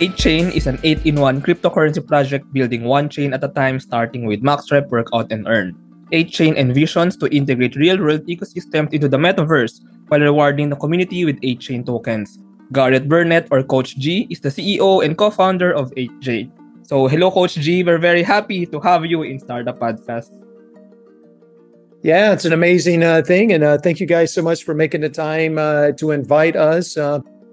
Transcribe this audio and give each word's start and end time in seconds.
8chain 0.00 0.50
is 0.56 0.66
an 0.66 0.78
8-in-1 0.78 1.42
cryptocurrency 1.42 2.00
project 2.00 2.50
building 2.54 2.84
one 2.84 3.10
chain 3.10 3.34
at 3.34 3.44
a 3.44 3.48
time 3.48 3.78
starting 3.78 4.24
with 4.24 4.42
Maxrep 4.42 4.88
Workout 4.88 5.30
and 5.30 5.46
Earn. 5.46 5.76
8chain 6.10 6.56
envisions 6.56 7.20
to 7.20 7.28
integrate 7.28 7.76
real-world 7.76 8.24
ecosystems 8.24 8.94
into 8.94 9.08
the 9.08 9.18
metaverse 9.18 9.82
while 10.08 10.20
rewarding 10.20 10.70
the 10.70 10.76
community 10.76 11.26
with 11.26 11.38
8chain 11.42 11.84
tokens. 11.84 12.38
Garrett 12.72 13.10
Burnett 13.10 13.48
or 13.50 13.62
Coach 13.62 13.98
G 13.98 14.26
is 14.30 14.40
the 14.40 14.48
CEO 14.48 15.04
and 15.04 15.18
co-founder 15.18 15.70
of 15.70 15.90
8chain. 15.90 16.50
So 16.82 17.06
hello 17.06 17.30
Coach 17.30 17.56
G, 17.56 17.84
we're 17.84 17.98
very 17.98 18.22
happy 18.22 18.64
to 18.64 18.80
have 18.80 19.04
you 19.04 19.20
in 19.20 19.38
Startup 19.38 19.78
Podcast. 19.78 20.32
Yeah, 22.02 22.32
it's 22.32 22.46
an 22.46 22.54
amazing 22.54 23.02
uh, 23.02 23.20
thing. 23.20 23.52
And 23.52 23.62
uh, 23.62 23.76
thank 23.76 24.00
you 24.00 24.06
guys 24.06 24.32
so 24.32 24.40
much 24.40 24.64
for 24.64 24.72
making 24.72 25.02
the 25.02 25.10
time 25.10 25.58
uh, 25.58 25.92
to 26.00 26.12
invite 26.12 26.56
us. 26.56 26.96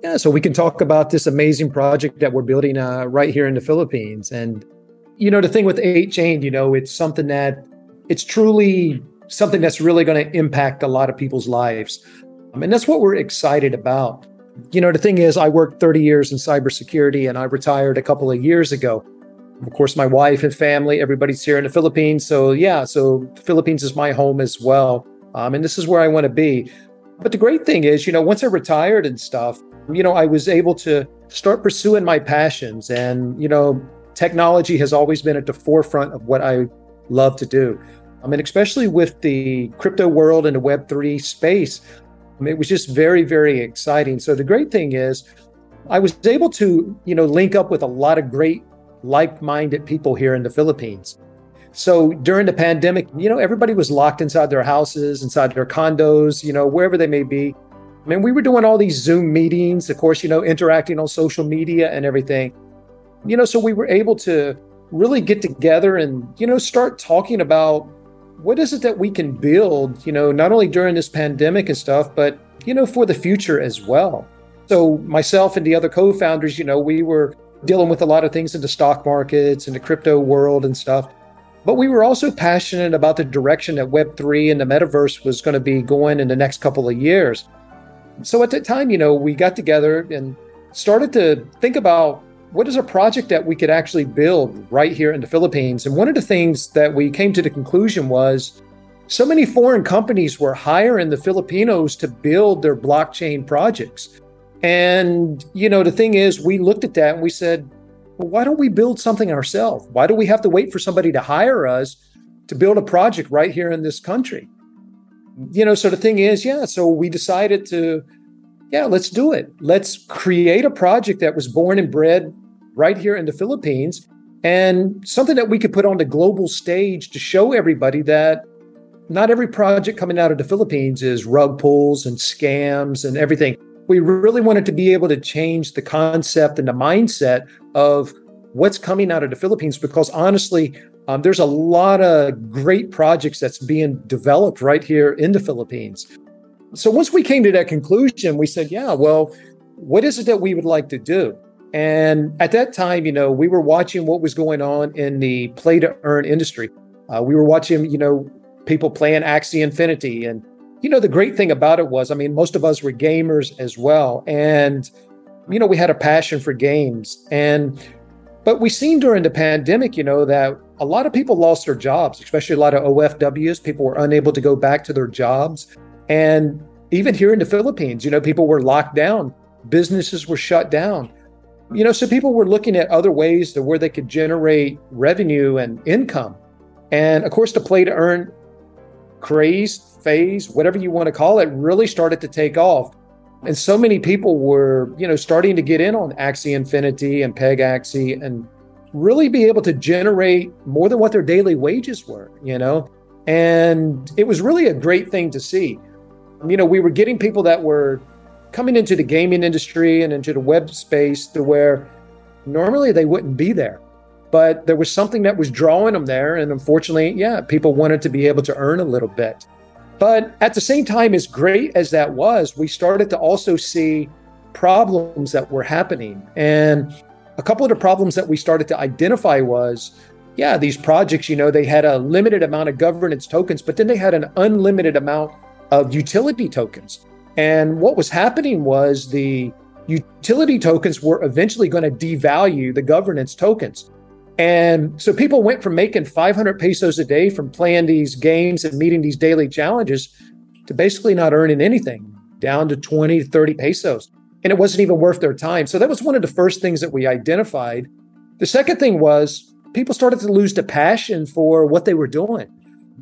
Yeah, 0.03 0.17
so 0.17 0.29
we 0.29 0.41
can 0.41 0.53
talk 0.53 0.79
about 0.79 1.09
this 1.09 1.25
amazing 1.25 1.71
project 1.71 2.19
that 2.19 2.31
we're 2.31 2.43
building 2.43 2.77
uh, 2.77 3.05
right 3.05 3.33
here 3.33 3.47
in 3.47 3.55
the 3.55 3.61
Philippines. 3.61 4.31
And, 4.31 4.63
you 5.17 5.31
know, 5.31 5.41
the 5.41 5.47
thing 5.47 5.65
with 5.65 5.77
8chain, 5.77 6.43
you 6.43 6.51
know, 6.51 6.75
it's 6.75 6.91
something 6.91 7.27
that 7.27 7.65
it's 8.07 8.23
truly 8.23 9.03
something 9.27 9.59
that's 9.59 9.81
really 9.81 10.03
going 10.03 10.23
to 10.23 10.37
impact 10.37 10.83
a 10.83 10.87
lot 10.87 11.09
of 11.09 11.17
people's 11.17 11.47
lives. 11.47 12.05
Um, 12.53 12.61
and 12.61 12.71
that's 12.71 12.87
what 12.87 13.01
we're 13.01 13.15
excited 13.15 13.73
about. 13.73 14.27
You 14.71 14.81
know, 14.81 14.91
the 14.91 14.99
thing 14.99 15.17
is, 15.17 15.35
I 15.35 15.49
worked 15.49 15.79
30 15.79 16.01
years 16.01 16.31
in 16.31 16.37
cybersecurity 16.37 17.27
and 17.27 17.37
I 17.37 17.43
retired 17.43 17.97
a 17.97 18.01
couple 18.01 18.31
of 18.31 18.43
years 18.43 18.71
ago. 18.71 19.03
Of 19.65 19.73
course, 19.73 19.95
my 19.95 20.05
wife 20.05 20.43
and 20.43 20.53
family, 20.53 21.01
everybody's 21.01 21.43
here 21.43 21.57
in 21.57 21.63
the 21.63 21.69
Philippines. 21.71 22.23
So, 22.23 22.51
yeah, 22.51 22.85
so 22.85 23.29
the 23.35 23.41
Philippines 23.41 23.81
is 23.81 23.95
my 23.95 24.11
home 24.11 24.39
as 24.41 24.61
well. 24.61 25.07
Um, 25.33 25.55
and 25.55 25.63
this 25.63 25.79
is 25.79 25.87
where 25.87 26.01
I 26.01 26.07
want 26.07 26.25
to 26.25 26.29
be. 26.29 26.71
But 27.19 27.31
the 27.31 27.37
great 27.39 27.65
thing 27.65 27.83
is, 27.83 28.05
you 28.05 28.13
know, 28.13 28.21
once 28.21 28.43
I 28.43 28.47
retired 28.47 29.05
and 29.07 29.19
stuff, 29.19 29.59
you 29.91 30.03
know, 30.03 30.13
I 30.13 30.25
was 30.25 30.47
able 30.47 30.75
to 30.75 31.07
start 31.27 31.63
pursuing 31.63 32.03
my 32.03 32.19
passions. 32.19 32.89
And, 32.89 33.41
you 33.41 33.47
know, 33.47 33.81
technology 34.13 34.77
has 34.77 34.93
always 34.93 35.21
been 35.21 35.37
at 35.37 35.45
the 35.45 35.53
forefront 35.53 36.13
of 36.13 36.25
what 36.25 36.41
I 36.41 36.65
love 37.09 37.35
to 37.37 37.45
do. 37.45 37.79
I 38.23 38.27
mean, 38.27 38.41
especially 38.41 38.87
with 38.87 39.21
the 39.21 39.69
crypto 39.77 40.07
world 40.07 40.45
and 40.45 40.55
the 40.55 40.61
Web3 40.61 41.21
space, 41.21 41.81
I 42.37 42.43
mean, 42.43 42.53
it 42.53 42.57
was 42.57 42.67
just 42.67 42.89
very, 42.89 43.23
very 43.23 43.59
exciting. 43.59 44.19
So 44.19 44.35
the 44.35 44.43
great 44.43 44.71
thing 44.71 44.93
is, 44.93 45.23
I 45.89 45.99
was 45.99 46.17
able 46.25 46.49
to, 46.51 46.99
you 47.05 47.15
know, 47.15 47.25
link 47.25 47.55
up 47.55 47.71
with 47.71 47.81
a 47.81 47.87
lot 47.87 48.17
of 48.17 48.29
great 48.29 48.63
like-minded 49.03 49.85
people 49.85 50.15
here 50.15 50.35
in 50.35 50.43
the 50.43 50.49
Philippines. 50.49 51.19
So 51.71 52.11
during 52.13 52.45
the 52.45 52.53
pandemic, 52.53 53.07
you 53.15 53.29
know, 53.29 53.37
everybody 53.37 53.73
was 53.73 53.91
locked 53.91 54.21
inside 54.21 54.49
their 54.49 54.63
houses, 54.63 55.21
inside 55.21 55.53
their 55.53 55.65
condos, 55.65 56.43
you 56.43 56.51
know, 56.51 56.65
wherever 56.65 56.97
they 56.97 57.07
may 57.07 57.23
be. 57.23 57.55
I 58.07 58.09
mean, 58.09 58.21
we 58.21 58.31
were 58.31 58.41
doing 58.41 58.63
all 58.63 58.77
these 58.77 58.95
Zoom 58.95 59.33
meetings, 59.33 59.89
of 59.89 59.97
course, 59.97 60.23
you 60.23 60.29
know, 60.29 60.41
interacting 60.41 60.97
on 60.97 61.09
social 61.09 61.43
media 61.43 61.91
and 61.91 62.05
everything. 62.05 62.53
You 63.25 63.35
know, 63.35 63.43
so 63.43 63.59
we 63.59 63.73
were 63.73 63.85
able 63.89 64.15
to 64.17 64.55
really 64.91 65.19
get 65.19 65.41
together 65.41 65.97
and, 65.97 66.25
you 66.37 66.47
know, 66.47 66.57
start 66.57 66.99
talking 66.99 67.41
about 67.41 67.81
what 68.41 68.59
is 68.59 68.71
it 68.71 68.81
that 68.83 68.97
we 68.97 69.11
can 69.11 69.33
build, 69.33 70.05
you 70.05 70.13
know, 70.13 70.31
not 70.31 70.53
only 70.53 70.69
during 70.69 70.95
this 70.95 71.09
pandemic 71.09 71.67
and 71.67 71.77
stuff, 71.77 72.15
but, 72.15 72.39
you 72.65 72.73
know, 72.73 72.85
for 72.85 73.05
the 73.05 73.13
future 73.13 73.59
as 73.59 73.81
well. 73.81 74.25
So 74.67 74.99
myself 74.99 75.57
and 75.57 75.67
the 75.67 75.75
other 75.75 75.89
co-founders, 75.89 76.57
you 76.57 76.63
know, 76.63 76.79
we 76.79 77.01
were 77.01 77.35
dealing 77.65 77.89
with 77.89 78.01
a 78.01 78.05
lot 78.05 78.23
of 78.23 78.31
things 78.31 78.55
in 78.55 78.61
the 78.61 78.69
stock 78.69 79.05
markets 79.05 79.67
and 79.67 79.75
the 79.75 79.81
crypto 79.81 80.17
world 80.17 80.63
and 80.63 80.77
stuff. 80.77 81.13
But 81.65 81.73
we 81.73 81.89
were 81.89 82.05
also 82.05 82.31
passionate 82.31 82.93
about 82.93 83.17
the 83.17 83.25
direction 83.25 83.75
that 83.75 83.87
Web3 83.87 84.49
and 84.49 84.61
the 84.61 84.65
metaverse 84.65 85.25
was 85.25 85.41
going 85.41 85.55
to 85.55 85.59
be 85.59 85.81
going 85.81 86.21
in 86.21 86.29
the 86.29 86.37
next 86.37 86.61
couple 86.61 86.87
of 86.87 86.95
years. 86.95 87.49
So 88.23 88.43
at 88.43 88.49
that 88.51 88.65
time, 88.65 88.89
you 88.89 88.97
know, 88.97 89.13
we 89.13 89.33
got 89.33 89.55
together 89.55 90.07
and 90.11 90.35
started 90.71 91.13
to 91.13 91.47
think 91.59 91.75
about 91.75 92.23
what 92.51 92.67
is 92.67 92.75
a 92.75 92.83
project 92.83 93.29
that 93.29 93.45
we 93.45 93.55
could 93.55 93.69
actually 93.69 94.05
build 94.05 94.65
right 94.71 94.93
here 94.93 95.11
in 95.11 95.21
the 95.21 95.27
Philippines. 95.27 95.85
And 95.85 95.95
one 95.95 96.07
of 96.07 96.15
the 96.15 96.21
things 96.21 96.67
that 96.69 96.93
we 96.93 97.09
came 97.09 97.33
to 97.33 97.41
the 97.41 97.49
conclusion 97.49 98.09
was 98.09 98.61
so 99.07 99.25
many 99.25 99.45
foreign 99.45 99.83
companies 99.83 100.39
were 100.39 100.53
hiring 100.53 101.09
the 101.09 101.17
Filipinos 101.17 101.95
to 101.97 102.07
build 102.07 102.61
their 102.61 102.75
blockchain 102.75 103.45
projects. 103.45 104.19
And, 104.63 105.45
you 105.53 105.69
know, 105.69 105.83
the 105.83 105.91
thing 105.91 106.15
is, 106.15 106.41
we 106.41 106.57
looked 106.57 106.83
at 106.83 106.93
that 106.95 107.15
and 107.15 107.23
we 107.23 107.29
said, 107.29 107.69
well, 108.17 108.29
why 108.29 108.43
don't 108.43 108.59
we 108.59 108.69
build 108.69 108.99
something 108.99 109.31
ourselves? 109.31 109.87
Why 109.91 110.07
do 110.07 110.15
we 110.15 110.25
have 110.25 110.41
to 110.41 110.49
wait 110.49 110.71
for 110.71 110.79
somebody 110.79 111.11
to 111.11 111.21
hire 111.21 111.67
us 111.67 111.97
to 112.47 112.55
build 112.55 112.77
a 112.77 112.81
project 112.81 113.29
right 113.29 113.51
here 113.51 113.71
in 113.71 113.83
this 113.83 113.99
country? 113.99 114.49
You 115.51 115.65
know, 115.65 115.75
so 115.75 115.89
the 115.89 115.97
thing 115.97 116.19
is, 116.19 116.43
yeah, 116.43 116.65
so 116.65 116.87
we 116.87 117.09
decided 117.09 117.65
to, 117.67 118.03
yeah, 118.71 118.85
let's 118.85 119.09
do 119.09 119.31
it. 119.31 119.51
Let's 119.59 119.97
create 120.05 120.65
a 120.65 120.71
project 120.71 121.19
that 121.19 121.35
was 121.35 121.47
born 121.47 121.77
and 121.77 121.91
bred 121.91 122.33
right 122.75 122.97
here 122.97 123.15
in 123.15 123.25
the 123.25 123.33
Philippines 123.33 124.07
and 124.43 125.07
something 125.07 125.35
that 125.35 125.49
we 125.49 125.59
could 125.59 125.73
put 125.73 125.85
on 125.85 125.97
the 125.97 126.05
global 126.05 126.47
stage 126.47 127.09
to 127.11 127.19
show 127.19 127.53
everybody 127.53 128.01
that 128.03 128.45
not 129.09 129.29
every 129.29 129.47
project 129.47 129.97
coming 129.97 130.19
out 130.19 130.31
of 130.31 130.37
the 130.37 130.43
Philippines 130.43 131.01
is 131.01 131.25
rug 131.25 131.59
pulls 131.59 132.05
and 132.05 132.17
scams 132.17 133.05
and 133.05 133.17
everything 133.17 133.55
we 133.87 133.99
really 133.99 134.41
wanted 134.41 134.65
to 134.65 134.71
be 134.71 134.93
able 134.93 135.07
to 135.07 135.17
change 135.17 135.73
the 135.73 135.81
concept 135.81 136.59
and 136.59 136.67
the 136.67 136.73
mindset 136.73 137.47
of 137.73 138.13
what's 138.53 138.77
coming 138.77 139.11
out 139.11 139.23
of 139.23 139.29
the 139.29 139.35
Philippines 139.35 139.77
because 139.77 140.09
honestly, 140.09 140.73
um, 141.07 141.21
there's 141.21 141.39
a 141.39 141.45
lot 141.45 142.01
of 142.01 142.51
great 142.51 142.91
projects 142.91 143.39
that's 143.39 143.59
being 143.59 143.97
developed 144.07 144.61
right 144.61 144.83
here 144.83 145.13
in 145.13 145.31
the 145.31 145.39
Philippines. 145.39 146.07
So 146.73 146.91
once 146.91 147.13
we 147.13 147.23
came 147.23 147.43
to 147.43 147.51
that 147.53 147.67
conclusion, 147.67 148.37
we 148.37 148.45
said, 148.47 148.71
yeah, 148.71 148.93
well, 148.93 149.33
what 149.75 150.03
is 150.03 150.19
it 150.19 150.25
that 150.25 150.41
we 150.41 150.53
would 150.53 150.65
like 150.65 150.89
to 150.89 150.97
do? 150.97 151.37
And 151.73 152.35
at 152.41 152.51
that 152.51 152.73
time, 152.73 153.05
you 153.05 153.11
know, 153.11 153.31
we 153.31 153.47
were 153.47 153.61
watching 153.61 154.05
what 154.05 154.21
was 154.21 154.33
going 154.33 154.61
on 154.61 154.95
in 154.97 155.19
the 155.19 155.49
play 155.49 155.79
to 155.79 155.95
earn 156.03 156.25
industry. 156.25 156.69
Uh, 157.09 157.21
we 157.23 157.35
were 157.35 157.43
watching, 157.43 157.89
you 157.89 157.97
know, 157.97 158.29
people 158.65 158.89
playing 158.89 159.21
Axie 159.21 159.63
Infinity 159.63 160.25
and 160.25 160.43
you 160.81 160.89
know, 160.89 160.99
the 160.99 161.07
great 161.07 161.35
thing 161.35 161.51
about 161.51 161.79
it 161.79 161.87
was, 161.87 162.11
I 162.11 162.15
mean, 162.15 162.33
most 162.33 162.55
of 162.55 162.63
us 162.63 162.83
were 162.83 162.91
gamers 162.91 163.57
as 163.59 163.77
well. 163.77 164.23
And, 164.27 164.89
you 165.49 165.59
know, 165.59 165.65
we 165.65 165.77
had 165.77 165.89
a 165.89 165.95
passion 165.95 166.39
for 166.39 166.53
games. 166.53 167.25
And, 167.31 167.79
but 168.43 168.59
we 168.59 168.69
seen 168.69 168.99
during 168.99 169.23
the 169.23 169.29
pandemic, 169.29 169.97
you 169.97 170.03
know, 170.03 170.23
that 170.25 170.57
a 170.79 170.85
lot 170.85 171.05
of 171.05 171.13
people 171.13 171.35
lost 171.35 171.65
their 171.65 171.75
jobs, 171.75 172.21
especially 172.21 172.55
a 172.55 172.59
lot 172.59 172.73
of 172.73 172.83
OFWs. 172.83 173.63
People 173.63 173.85
were 173.85 173.95
unable 173.95 174.31
to 174.31 174.41
go 174.41 174.55
back 174.55 174.83
to 174.85 174.93
their 174.93 175.07
jobs. 175.07 175.75
And 176.09 176.61
even 176.91 177.15
here 177.15 177.33
in 177.33 177.39
the 177.39 177.45
Philippines, 177.45 178.05
you 178.05 178.11
know, 178.11 178.21
people 178.21 178.47
were 178.47 178.61
locked 178.61 178.95
down, 178.95 179.33
businesses 179.69 180.27
were 180.27 180.37
shut 180.37 180.69
down. 180.71 181.11
You 181.73 181.83
know, 181.83 181.91
so 181.91 182.07
people 182.07 182.33
were 182.33 182.47
looking 182.47 182.75
at 182.77 182.87
other 182.89 183.11
ways 183.11 183.51
to 183.53 183.61
where 183.61 183.77
they 183.77 183.89
could 183.89 184.07
generate 184.07 184.79
revenue 184.91 185.57
and 185.57 185.85
income. 185.85 186.35
And 186.91 187.25
of 187.25 187.31
course, 187.31 187.51
the 187.51 187.59
play 187.59 187.83
to 187.83 187.91
earn 187.91 188.31
craze, 189.19 189.97
phase, 190.01 190.49
whatever 190.49 190.77
you 190.77 190.91
want 190.91 191.07
to 191.07 191.11
call 191.11 191.39
it, 191.39 191.49
really 191.51 191.87
started 191.87 192.21
to 192.21 192.27
take 192.27 192.57
off. 192.57 192.95
And 193.43 193.57
so 193.57 193.77
many 193.77 193.99
people 193.99 194.39
were, 194.39 194.93
you 194.97 195.07
know, 195.07 195.15
starting 195.15 195.55
to 195.55 195.61
get 195.61 195.81
in 195.81 195.95
on 195.95 196.13
Axie 196.13 196.55
Infinity 196.55 197.23
and 197.23 197.35
Pegaxy 197.35 198.23
and 198.23 198.47
really 198.93 199.29
be 199.29 199.45
able 199.45 199.61
to 199.61 199.73
generate 199.73 200.51
more 200.65 200.89
than 200.89 200.99
what 200.99 201.11
their 201.11 201.21
daily 201.21 201.55
wages 201.55 202.07
were, 202.07 202.31
you 202.43 202.57
know? 202.57 202.89
And 203.27 204.09
it 204.17 204.25
was 204.25 204.41
really 204.41 204.67
a 204.67 204.73
great 204.73 205.09
thing 205.11 205.29
to 205.31 205.39
see. 205.39 205.79
You 206.47 206.57
know, 206.57 206.65
we 206.65 206.79
were 206.79 206.89
getting 206.89 207.19
people 207.19 207.43
that 207.43 207.61
were 207.61 208.01
coming 208.51 208.75
into 208.75 208.95
the 208.95 209.03
gaming 209.03 209.43
industry 209.43 210.03
and 210.03 210.13
into 210.13 210.33
the 210.33 210.39
web 210.39 210.69
space 210.69 211.27
to 211.27 211.43
where 211.43 211.89
normally 212.45 212.91
they 212.91 213.05
wouldn't 213.05 213.35
be 213.35 213.51
there 213.51 213.81
but 214.31 214.67
there 214.67 214.75
was 214.75 214.91
something 214.91 215.21
that 215.23 215.37
was 215.37 215.49
drawing 215.49 215.93
them 215.93 216.05
there. 216.05 216.35
And 216.35 216.51
unfortunately, 216.51 217.11
yeah, 217.13 217.41
people 217.41 217.73
wanted 217.73 218.01
to 218.03 218.09
be 218.09 218.27
able 218.27 218.43
to 218.43 218.55
earn 218.55 218.79
a 218.79 218.85
little 218.85 219.07
bit. 219.07 219.45
But 219.99 220.35
at 220.41 220.53
the 220.53 220.61
same 220.61 220.85
time, 220.85 221.13
as 221.13 221.25
great 221.25 221.75
as 221.75 221.89
that 221.91 222.11
was, 222.11 222.57
we 222.57 222.67
started 222.67 223.09
to 223.11 223.17
also 223.17 223.55
see 223.55 224.09
problems 224.53 225.31
that 225.31 225.49
were 225.51 225.63
happening. 225.63 226.27
And 226.35 226.93
a 227.37 227.43
couple 227.43 227.65
of 227.65 227.69
the 227.69 227.75
problems 227.75 228.15
that 228.15 228.27
we 228.27 228.37
started 228.37 228.67
to 228.69 228.79
identify 228.79 229.41
was 229.41 229.91
yeah, 230.37 230.55
these 230.55 230.77
projects, 230.77 231.27
you 231.27 231.35
know, 231.35 231.49
they 231.49 231.65
had 231.65 231.83
a 231.83 231.97
limited 231.97 232.43
amount 232.43 232.69
of 232.69 232.77
governance 232.77 233.25
tokens, 233.25 233.61
but 233.61 233.75
then 233.75 233.87
they 233.87 233.97
had 233.97 234.13
an 234.13 234.25
unlimited 234.37 234.95
amount 234.95 235.31
of 235.71 235.93
utility 235.93 236.47
tokens. 236.47 237.05
And 237.37 237.79
what 237.79 237.97
was 237.97 238.09
happening 238.09 238.63
was 238.63 239.09
the 239.09 239.51
utility 239.87 240.59
tokens 240.59 241.01
were 241.01 241.23
eventually 241.23 241.67
going 241.67 241.83
to 241.83 241.91
devalue 241.91 242.73
the 242.73 242.83
governance 242.83 243.33
tokens. 243.33 243.89
And 244.37 245.01
so 245.01 245.11
people 245.11 245.41
went 245.41 245.63
from 245.63 245.73
making 245.73 246.05
500 246.05 246.59
pesos 246.59 246.99
a 246.99 247.05
day 247.05 247.31
from 247.31 247.49
playing 247.49 247.87
these 247.87 248.13
games 248.13 248.63
and 248.63 248.77
meeting 248.77 249.01
these 249.01 249.17
daily 249.17 249.47
challenges 249.47 250.15
to 250.67 250.73
basically 250.75 251.15
not 251.15 251.33
earning 251.33 251.61
anything, 251.61 252.15
down 252.37 252.69
to 252.69 252.77
20, 252.77 253.23
30 253.23 253.53
pesos. 253.55 254.11
And 254.47 254.53
it 254.53 254.57
wasn't 254.57 254.79
even 254.79 254.97
worth 254.97 255.19
their 255.19 255.33
time. 255.33 255.67
So 255.67 255.77
that 255.77 255.89
was 255.89 256.01
one 256.01 256.15
of 256.15 256.21
the 256.21 256.27
first 256.29 256.61
things 256.61 256.79
that 256.79 256.93
we 256.93 257.05
identified. 257.05 257.85
The 258.37 258.45
second 258.45 258.77
thing 258.77 259.01
was 259.01 259.53
people 259.73 259.93
started 259.93 260.21
to 260.21 260.31
lose 260.31 260.53
the 260.53 260.63
passion 260.63 261.25
for 261.25 261.65
what 261.65 261.83
they 261.83 261.93
were 261.93 262.07
doing. 262.07 262.47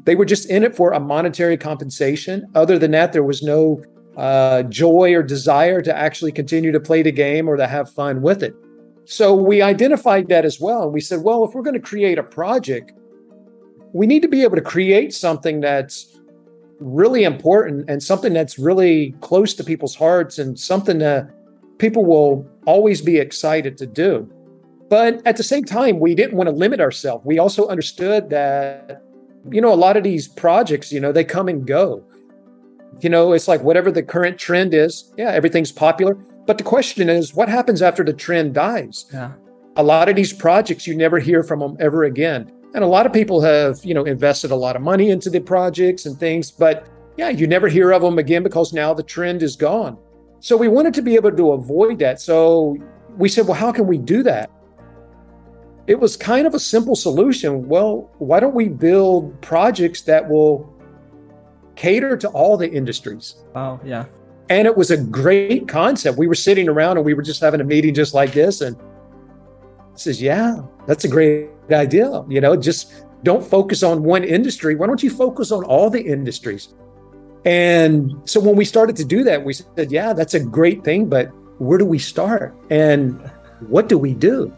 They 0.05 0.15
were 0.15 0.25
just 0.25 0.49
in 0.49 0.63
it 0.63 0.75
for 0.75 0.91
a 0.91 0.99
monetary 0.99 1.55
compensation. 1.55 2.47
Other 2.55 2.79
than 2.79 2.89
that, 2.91 3.13
there 3.13 3.21
was 3.21 3.43
no 3.43 3.83
uh, 4.17 4.63
joy 4.63 5.13
or 5.13 5.21
desire 5.21 5.83
to 5.83 5.95
actually 5.95 6.31
continue 6.31 6.71
to 6.71 6.79
play 6.79 7.03
the 7.03 7.11
game 7.11 7.47
or 7.47 7.57
to 7.57 7.67
have 7.67 7.91
fun 7.91 8.23
with 8.23 8.41
it. 8.41 8.55
so 9.05 9.35
we 9.35 9.61
identified 9.61 10.27
that 10.29 10.45
as 10.45 10.59
well. 10.59 10.85
And 10.85 10.93
we 10.93 10.99
said, 10.99 11.21
well, 11.21 11.43
if 11.43 11.53
we're 11.53 11.61
going 11.61 11.75
to 11.75 11.79
create 11.79 12.17
a 12.17 12.23
project, 12.23 12.91
we 13.93 14.07
need 14.07 14.23
to 14.23 14.27
be 14.27 14.41
able 14.41 14.55
to 14.55 14.63
create 14.63 15.13
something 15.13 15.59
that's 15.59 16.19
really 16.79 17.23
important 17.23 17.87
and 17.87 18.01
something 18.01 18.33
that's 18.33 18.57
really 18.57 19.13
close 19.21 19.53
to 19.53 19.63
people's 19.63 19.93
hearts 19.93 20.39
and 20.39 20.59
something 20.59 20.97
that 20.97 21.34
people 21.77 22.05
will 22.05 22.47
always 22.65 23.01
be 23.01 23.17
excited 23.17 23.77
to 23.77 23.85
do. 23.85 24.31
But 24.89 25.21
at 25.25 25.37
the 25.37 25.43
same 25.43 25.63
time, 25.63 25.99
we 25.99 26.15
didn't 26.15 26.37
want 26.37 26.47
to 26.47 26.55
limit 26.55 26.79
ourselves. 26.79 27.25
We 27.25 27.39
also 27.39 27.67
understood 27.67 28.29
that, 28.29 29.01
you 29.51 29.61
know, 29.61 29.73
a 29.73 29.75
lot 29.75 29.97
of 29.97 30.03
these 30.03 30.27
projects, 30.27 30.91
you 30.91 30.99
know, 30.99 31.11
they 31.11 31.23
come 31.23 31.47
and 31.47 31.65
go. 31.65 32.03
You 33.01 33.09
know, 33.09 33.33
it's 33.33 33.47
like 33.47 33.61
whatever 33.61 33.91
the 33.91 34.03
current 34.03 34.37
trend 34.37 34.73
is, 34.73 35.11
yeah, 35.17 35.31
everything's 35.31 35.71
popular. 35.71 36.15
But 36.45 36.57
the 36.59 36.63
question 36.63 37.09
is, 37.09 37.33
what 37.33 37.49
happens 37.49 37.81
after 37.81 38.03
the 38.03 38.13
trend 38.13 38.53
dies? 38.53 39.05
Yeah. 39.11 39.31
A 39.75 39.83
lot 39.83 40.07
of 40.07 40.15
these 40.15 40.31
projects, 40.31 40.87
you 40.87 40.95
never 40.95 41.19
hear 41.19 41.43
from 41.43 41.59
them 41.59 41.75
ever 41.79 42.03
again. 42.03 42.51
And 42.73 42.83
a 42.83 42.87
lot 42.87 43.05
of 43.05 43.13
people 43.13 43.41
have, 43.41 43.83
you 43.83 43.93
know, 43.93 44.03
invested 44.03 44.51
a 44.51 44.55
lot 44.55 44.75
of 44.75 44.81
money 44.81 45.09
into 45.09 45.29
the 45.29 45.39
projects 45.39 46.05
and 46.05 46.17
things, 46.17 46.51
but 46.51 46.87
yeah, 47.17 47.29
you 47.29 47.47
never 47.47 47.67
hear 47.67 47.91
of 47.91 48.01
them 48.01 48.19
again 48.19 48.43
because 48.43 48.73
now 48.73 48.93
the 48.93 49.03
trend 49.03 49.41
is 49.41 49.55
gone. 49.55 49.97
So 50.45 50.55
we 50.55 50.67
wanted 50.67 50.93
to 50.93 51.01
be 51.01 51.15
able 51.15 51.31
to 51.31 51.53
avoid 51.53 51.97
that. 51.97 52.21
So 52.21 52.77
we 53.17 53.29
said, 53.29 53.47
well, 53.47 53.57
how 53.57 53.71
can 53.71 53.87
we 53.87 53.97
do 53.97 54.21
that? 54.21 54.51
It 55.87 55.99
was 55.99 56.15
kind 56.15 56.45
of 56.45 56.53
a 56.53 56.59
simple 56.59 56.95
solution. 56.95 57.67
Well, 57.67 58.11
why 58.19 58.39
don't 58.39 58.53
we 58.53 58.69
build 58.69 59.41
projects 59.41 60.03
that 60.03 60.29
will 60.29 60.71
cater 61.75 62.15
to 62.17 62.29
all 62.29 62.57
the 62.57 62.71
industries? 62.71 63.37
Wow, 63.55 63.79
yeah. 63.83 64.05
And 64.49 64.67
it 64.67 64.77
was 64.77 64.91
a 64.91 64.97
great 64.97 65.67
concept. 65.67 66.15
We 66.19 66.27
were 66.27 66.35
sitting 66.35 66.69
around 66.69 66.97
and 66.97 67.05
we 67.07 67.15
were 67.15 67.23
just 67.23 67.41
having 67.41 67.59
a 67.59 67.63
meeting 67.63 67.95
just 67.95 68.13
like 68.13 68.31
this. 68.31 68.61
And 68.61 68.77
says, 69.95 70.21
Yeah, 70.21 70.61
that's 70.85 71.05
a 71.05 71.07
great 71.07 71.49
idea. 71.71 72.23
You 72.29 72.39
know, 72.39 72.55
just 72.55 73.05
don't 73.23 73.43
focus 73.43 73.81
on 73.81 74.03
one 74.03 74.23
industry. 74.23 74.75
Why 74.75 74.85
don't 74.85 75.01
you 75.01 75.09
focus 75.09 75.51
on 75.51 75.63
all 75.63 75.89
the 75.89 76.03
industries? 76.03 76.75
And 77.45 78.11
so 78.25 78.39
when 78.39 78.55
we 78.55 78.65
started 78.65 78.95
to 78.97 79.05
do 79.05 79.23
that, 79.23 79.45
we 79.45 79.53
said, 79.53 79.91
Yeah, 79.91 80.13
that's 80.13 80.33
a 80.33 80.39
great 80.39 80.83
thing, 80.83 81.07
but 81.07 81.27
where 81.59 81.77
do 81.77 81.85
we 81.85 81.99
start? 81.99 82.53
And 82.69 83.19
what 83.67 83.87
do 83.87 83.97
we 83.97 84.13
do? 84.13 84.51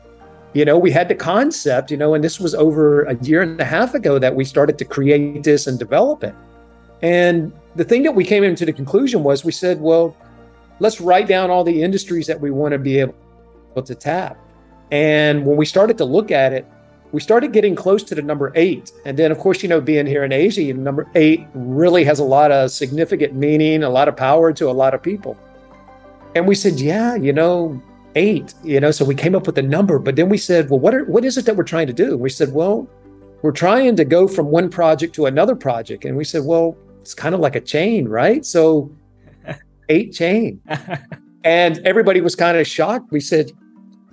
You 0.54 0.66
know, 0.66 0.80
we 0.80 0.90
had 0.90 1.10
the 1.10 1.16
concept, 1.16 1.92
you 1.92 1.98
know, 1.98 2.14
and 2.14 2.24
this 2.24 2.40
was 2.40 2.56
over 2.56 3.04
a 3.04 3.16
year 3.18 3.42
and 3.42 3.60
a 3.62 3.66
half 3.66 3.94
ago 3.94 4.18
that 4.18 4.34
we 4.34 4.44
started 4.44 4.78
to 4.80 4.86
create 4.86 5.44
this 5.44 5.68
and 5.68 5.78
develop 5.78 6.24
it. 6.24 6.34
And 7.02 7.52
the 7.76 7.84
thing 7.84 8.02
that 8.04 8.16
we 8.16 8.24
came 8.24 8.44
into 8.44 8.66
the 8.66 8.74
conclusion 8.74 9.24
was 9.24 9.46
we 9.46 9.52
said, 9.52 9.80
well, 9.80 10.18
let's 10.80 11.00
write 11.00 11.28
down 11.28 11.52
all 11.52 11.64
the 11.64 11.84
industries 11.84 12.26
that 12.28 12.40
we 12.40 12.50
want 12.50 12.72
to 12.72 12.80
be 12.80 13.00
able 13.00 13.14
to 13.86 13.94
tap. 13.94 14.38
And 14.92 15.46
when 15.46 15.58
we 15.58 15.66
started 15.66 15.98
to 16.00 16.06
look 16.06 16.32
at 16.32 16.54
it, 16.54 16.66
we 17.12 17.22
started 17.22 17.54
getting 17.54 17.76
close 17.76 18.04
to 18.04 18.16
the 18.16 18.22
number 18.22 18.52
eight. 18.56 18.92
And 19.06 19.18
then, 19.18 19.32
of 19.32 19.38
course, 19.38 19.64
you 19.64 19.70
know, 19.70 19.80
being 19.80 20.06
here 20.06 20.24
in 20.24 20.32
Asia, 20.32 20.74
number 20.74 21.10
eight 21.16 21.48
really 21.54 22.04
has 22.04 22.20
a 22.20 22.24
lot 22.24 22.52
of 22.52 22.72
significant 22.72 23.34
meaning, 23.34 23.84
a 23.84 23.90
lot 23.90 24.08
of 24.08 24.18
power 24.18 24.52
to 24.54 24.70
a 24.70 24.72
lot 24.72 24.94
of 24.94 25.02
people. 25.02 25.38
And 26.36 26.48
we 26.48 26.56
said, 26.56 26.80
yeah, 26.80 27.16
you 27.16 27.32
know, 27.32 27.82
eight, 28.16 28.54
you 28.64 28.80
know, 28.80 28.92
so 28.92 29.06
we 29.06 29.16
came 29.16 29.36
up 29.36 29.48
with 29.48 29.58
a 29.58 29.62
number. 29.62 30.00
But 30.00 30.16
then 30.16 30.28
we 30.28 30.38
said, 30.38 30.70
well, 30.70 30.80
what, 30.80 30.94
are, 30.94 31.06
what 31.06 31.24
is 31.24 31.38
it 31.38 31.46
that 31.46 31.56
we're 31.56 31.64
trying 31.64 31.88
to 31.88 31.94
do? 31.94 32.18
We 32.18 32.30
said, 32.30 32.54
well, 32.54 32.88
we're 33.42 33.52
trying 33.52 33.96
to 33.96 34.06
go 34.06 34.28
from 34.28 34.48
one 34.48 34.70
project 34.70 35.16
to 35.16 35.28
another 35.28 35.56
project. 35.56 36.04
And 36.04 36.18
we 36.18 36.24
said, 36.24 36.44
well, 36.44 36.76
it's 37.02 37.14
kind 37.14 37.34
of 37.34 37.40
like 37.40 37.56
a 37.56 37.62
chain, 37.62 38.08
right? 38.08 38.46
So 38.46 38.92
eight 39.90 40.14
chain. 40.14 40.62
and 41.44 41.80
everybody 41.88 42.20
was 42.20 42.36
kind 42.36 42.58
of 42.58 42.68
shocked. 42.68 43.12
We 43.12 43.22
said, 43.22 43.52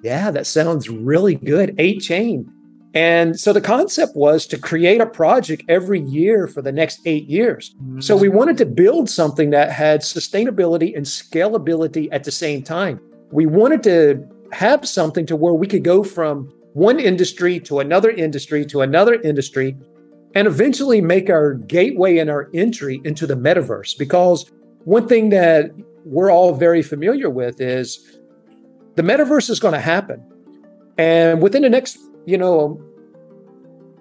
yeah, 0.03 0.31
that 0.31 0.47
sounds 0.47 0.89
really 0.89 1.35
good. 1.35 1.75
Eight 1.79 2.01
chain. 2.01 2.51
And 2.95 3.39
so 3.39 3.53
the 3.53 3.61
concept 3.61 4.15
was 4.15 4.47
to 4.47 4.59
create 4.59 5.01
a 5.01 5.07
project 5.07 5.65
every 5.69 6.01
year 6.01 6.47
for 6.47 6.63
the 6.63 6.71
next 6.71 7.01
eight 7.07 7.27
years. 7.27 7.75
So 7.99 8.17
we 8.17 8.29
mm. 8.29 8.35
wanted 8.35 8.57
to 8.59 8.67
build 8.67 9.11
something 9.11 9.51
that 9.51 9.73
had 9.73 10.01
sustainability 10.03 10.97
and 10.97 11.05
scalability 11.05 12.09
at 12.13 12.23
the 12.23 12.31
same 12.31 12.63
time. 12.63 13.01
We 13.33 13.47
wanted 13.47 13.83
to 13.85 14.25
have 14.53 14.87
something 14.87 15.27
to 15.27 15.35
where 15.35 15.55
we 15.55 15.67
could 15.67 15.83
go 15.83 16.05
from 16.05 16.53
one 16.75 17.01
industry 17.01 17.59
to 17.61 17.81
another 17.81 18.11
industry 18.11 18.65
to 18.67 18.83
another 18.83 19.15
industry 19.23 19.77
and 20.37 20.47
eventually 20.47 21.01
make 21.01 21.31
our 21.31 21.55
gateway 21.55 22.19
and 22.19 22.31
our 22.31 22.49
entry 22.55 23.01
into 23.05 23.27
the 23.27 23.35
metaverse. 23.35 23.99
Because 23.99 24.51
one 24.85 25.09
thing 25.09 25.31
that 25.31 25.71
we're 26.05 26.31
all 26.31 26.55
very 26.55 26.83
familiar 26.83 27.31
with 27.31 27.61
is 27.61 28.19
the 28.95 29.03
metaverse 29.03 29.51
is 29.51 29.59
going 29.59 29.75
to 29.75 29.81
happen. 29.81 30.23
And 30.99 31.43
within 31.43 31.63
the 31.63 31.71
next, 31.71 31.99
you 32.27 32.39
know, 32.39 32.81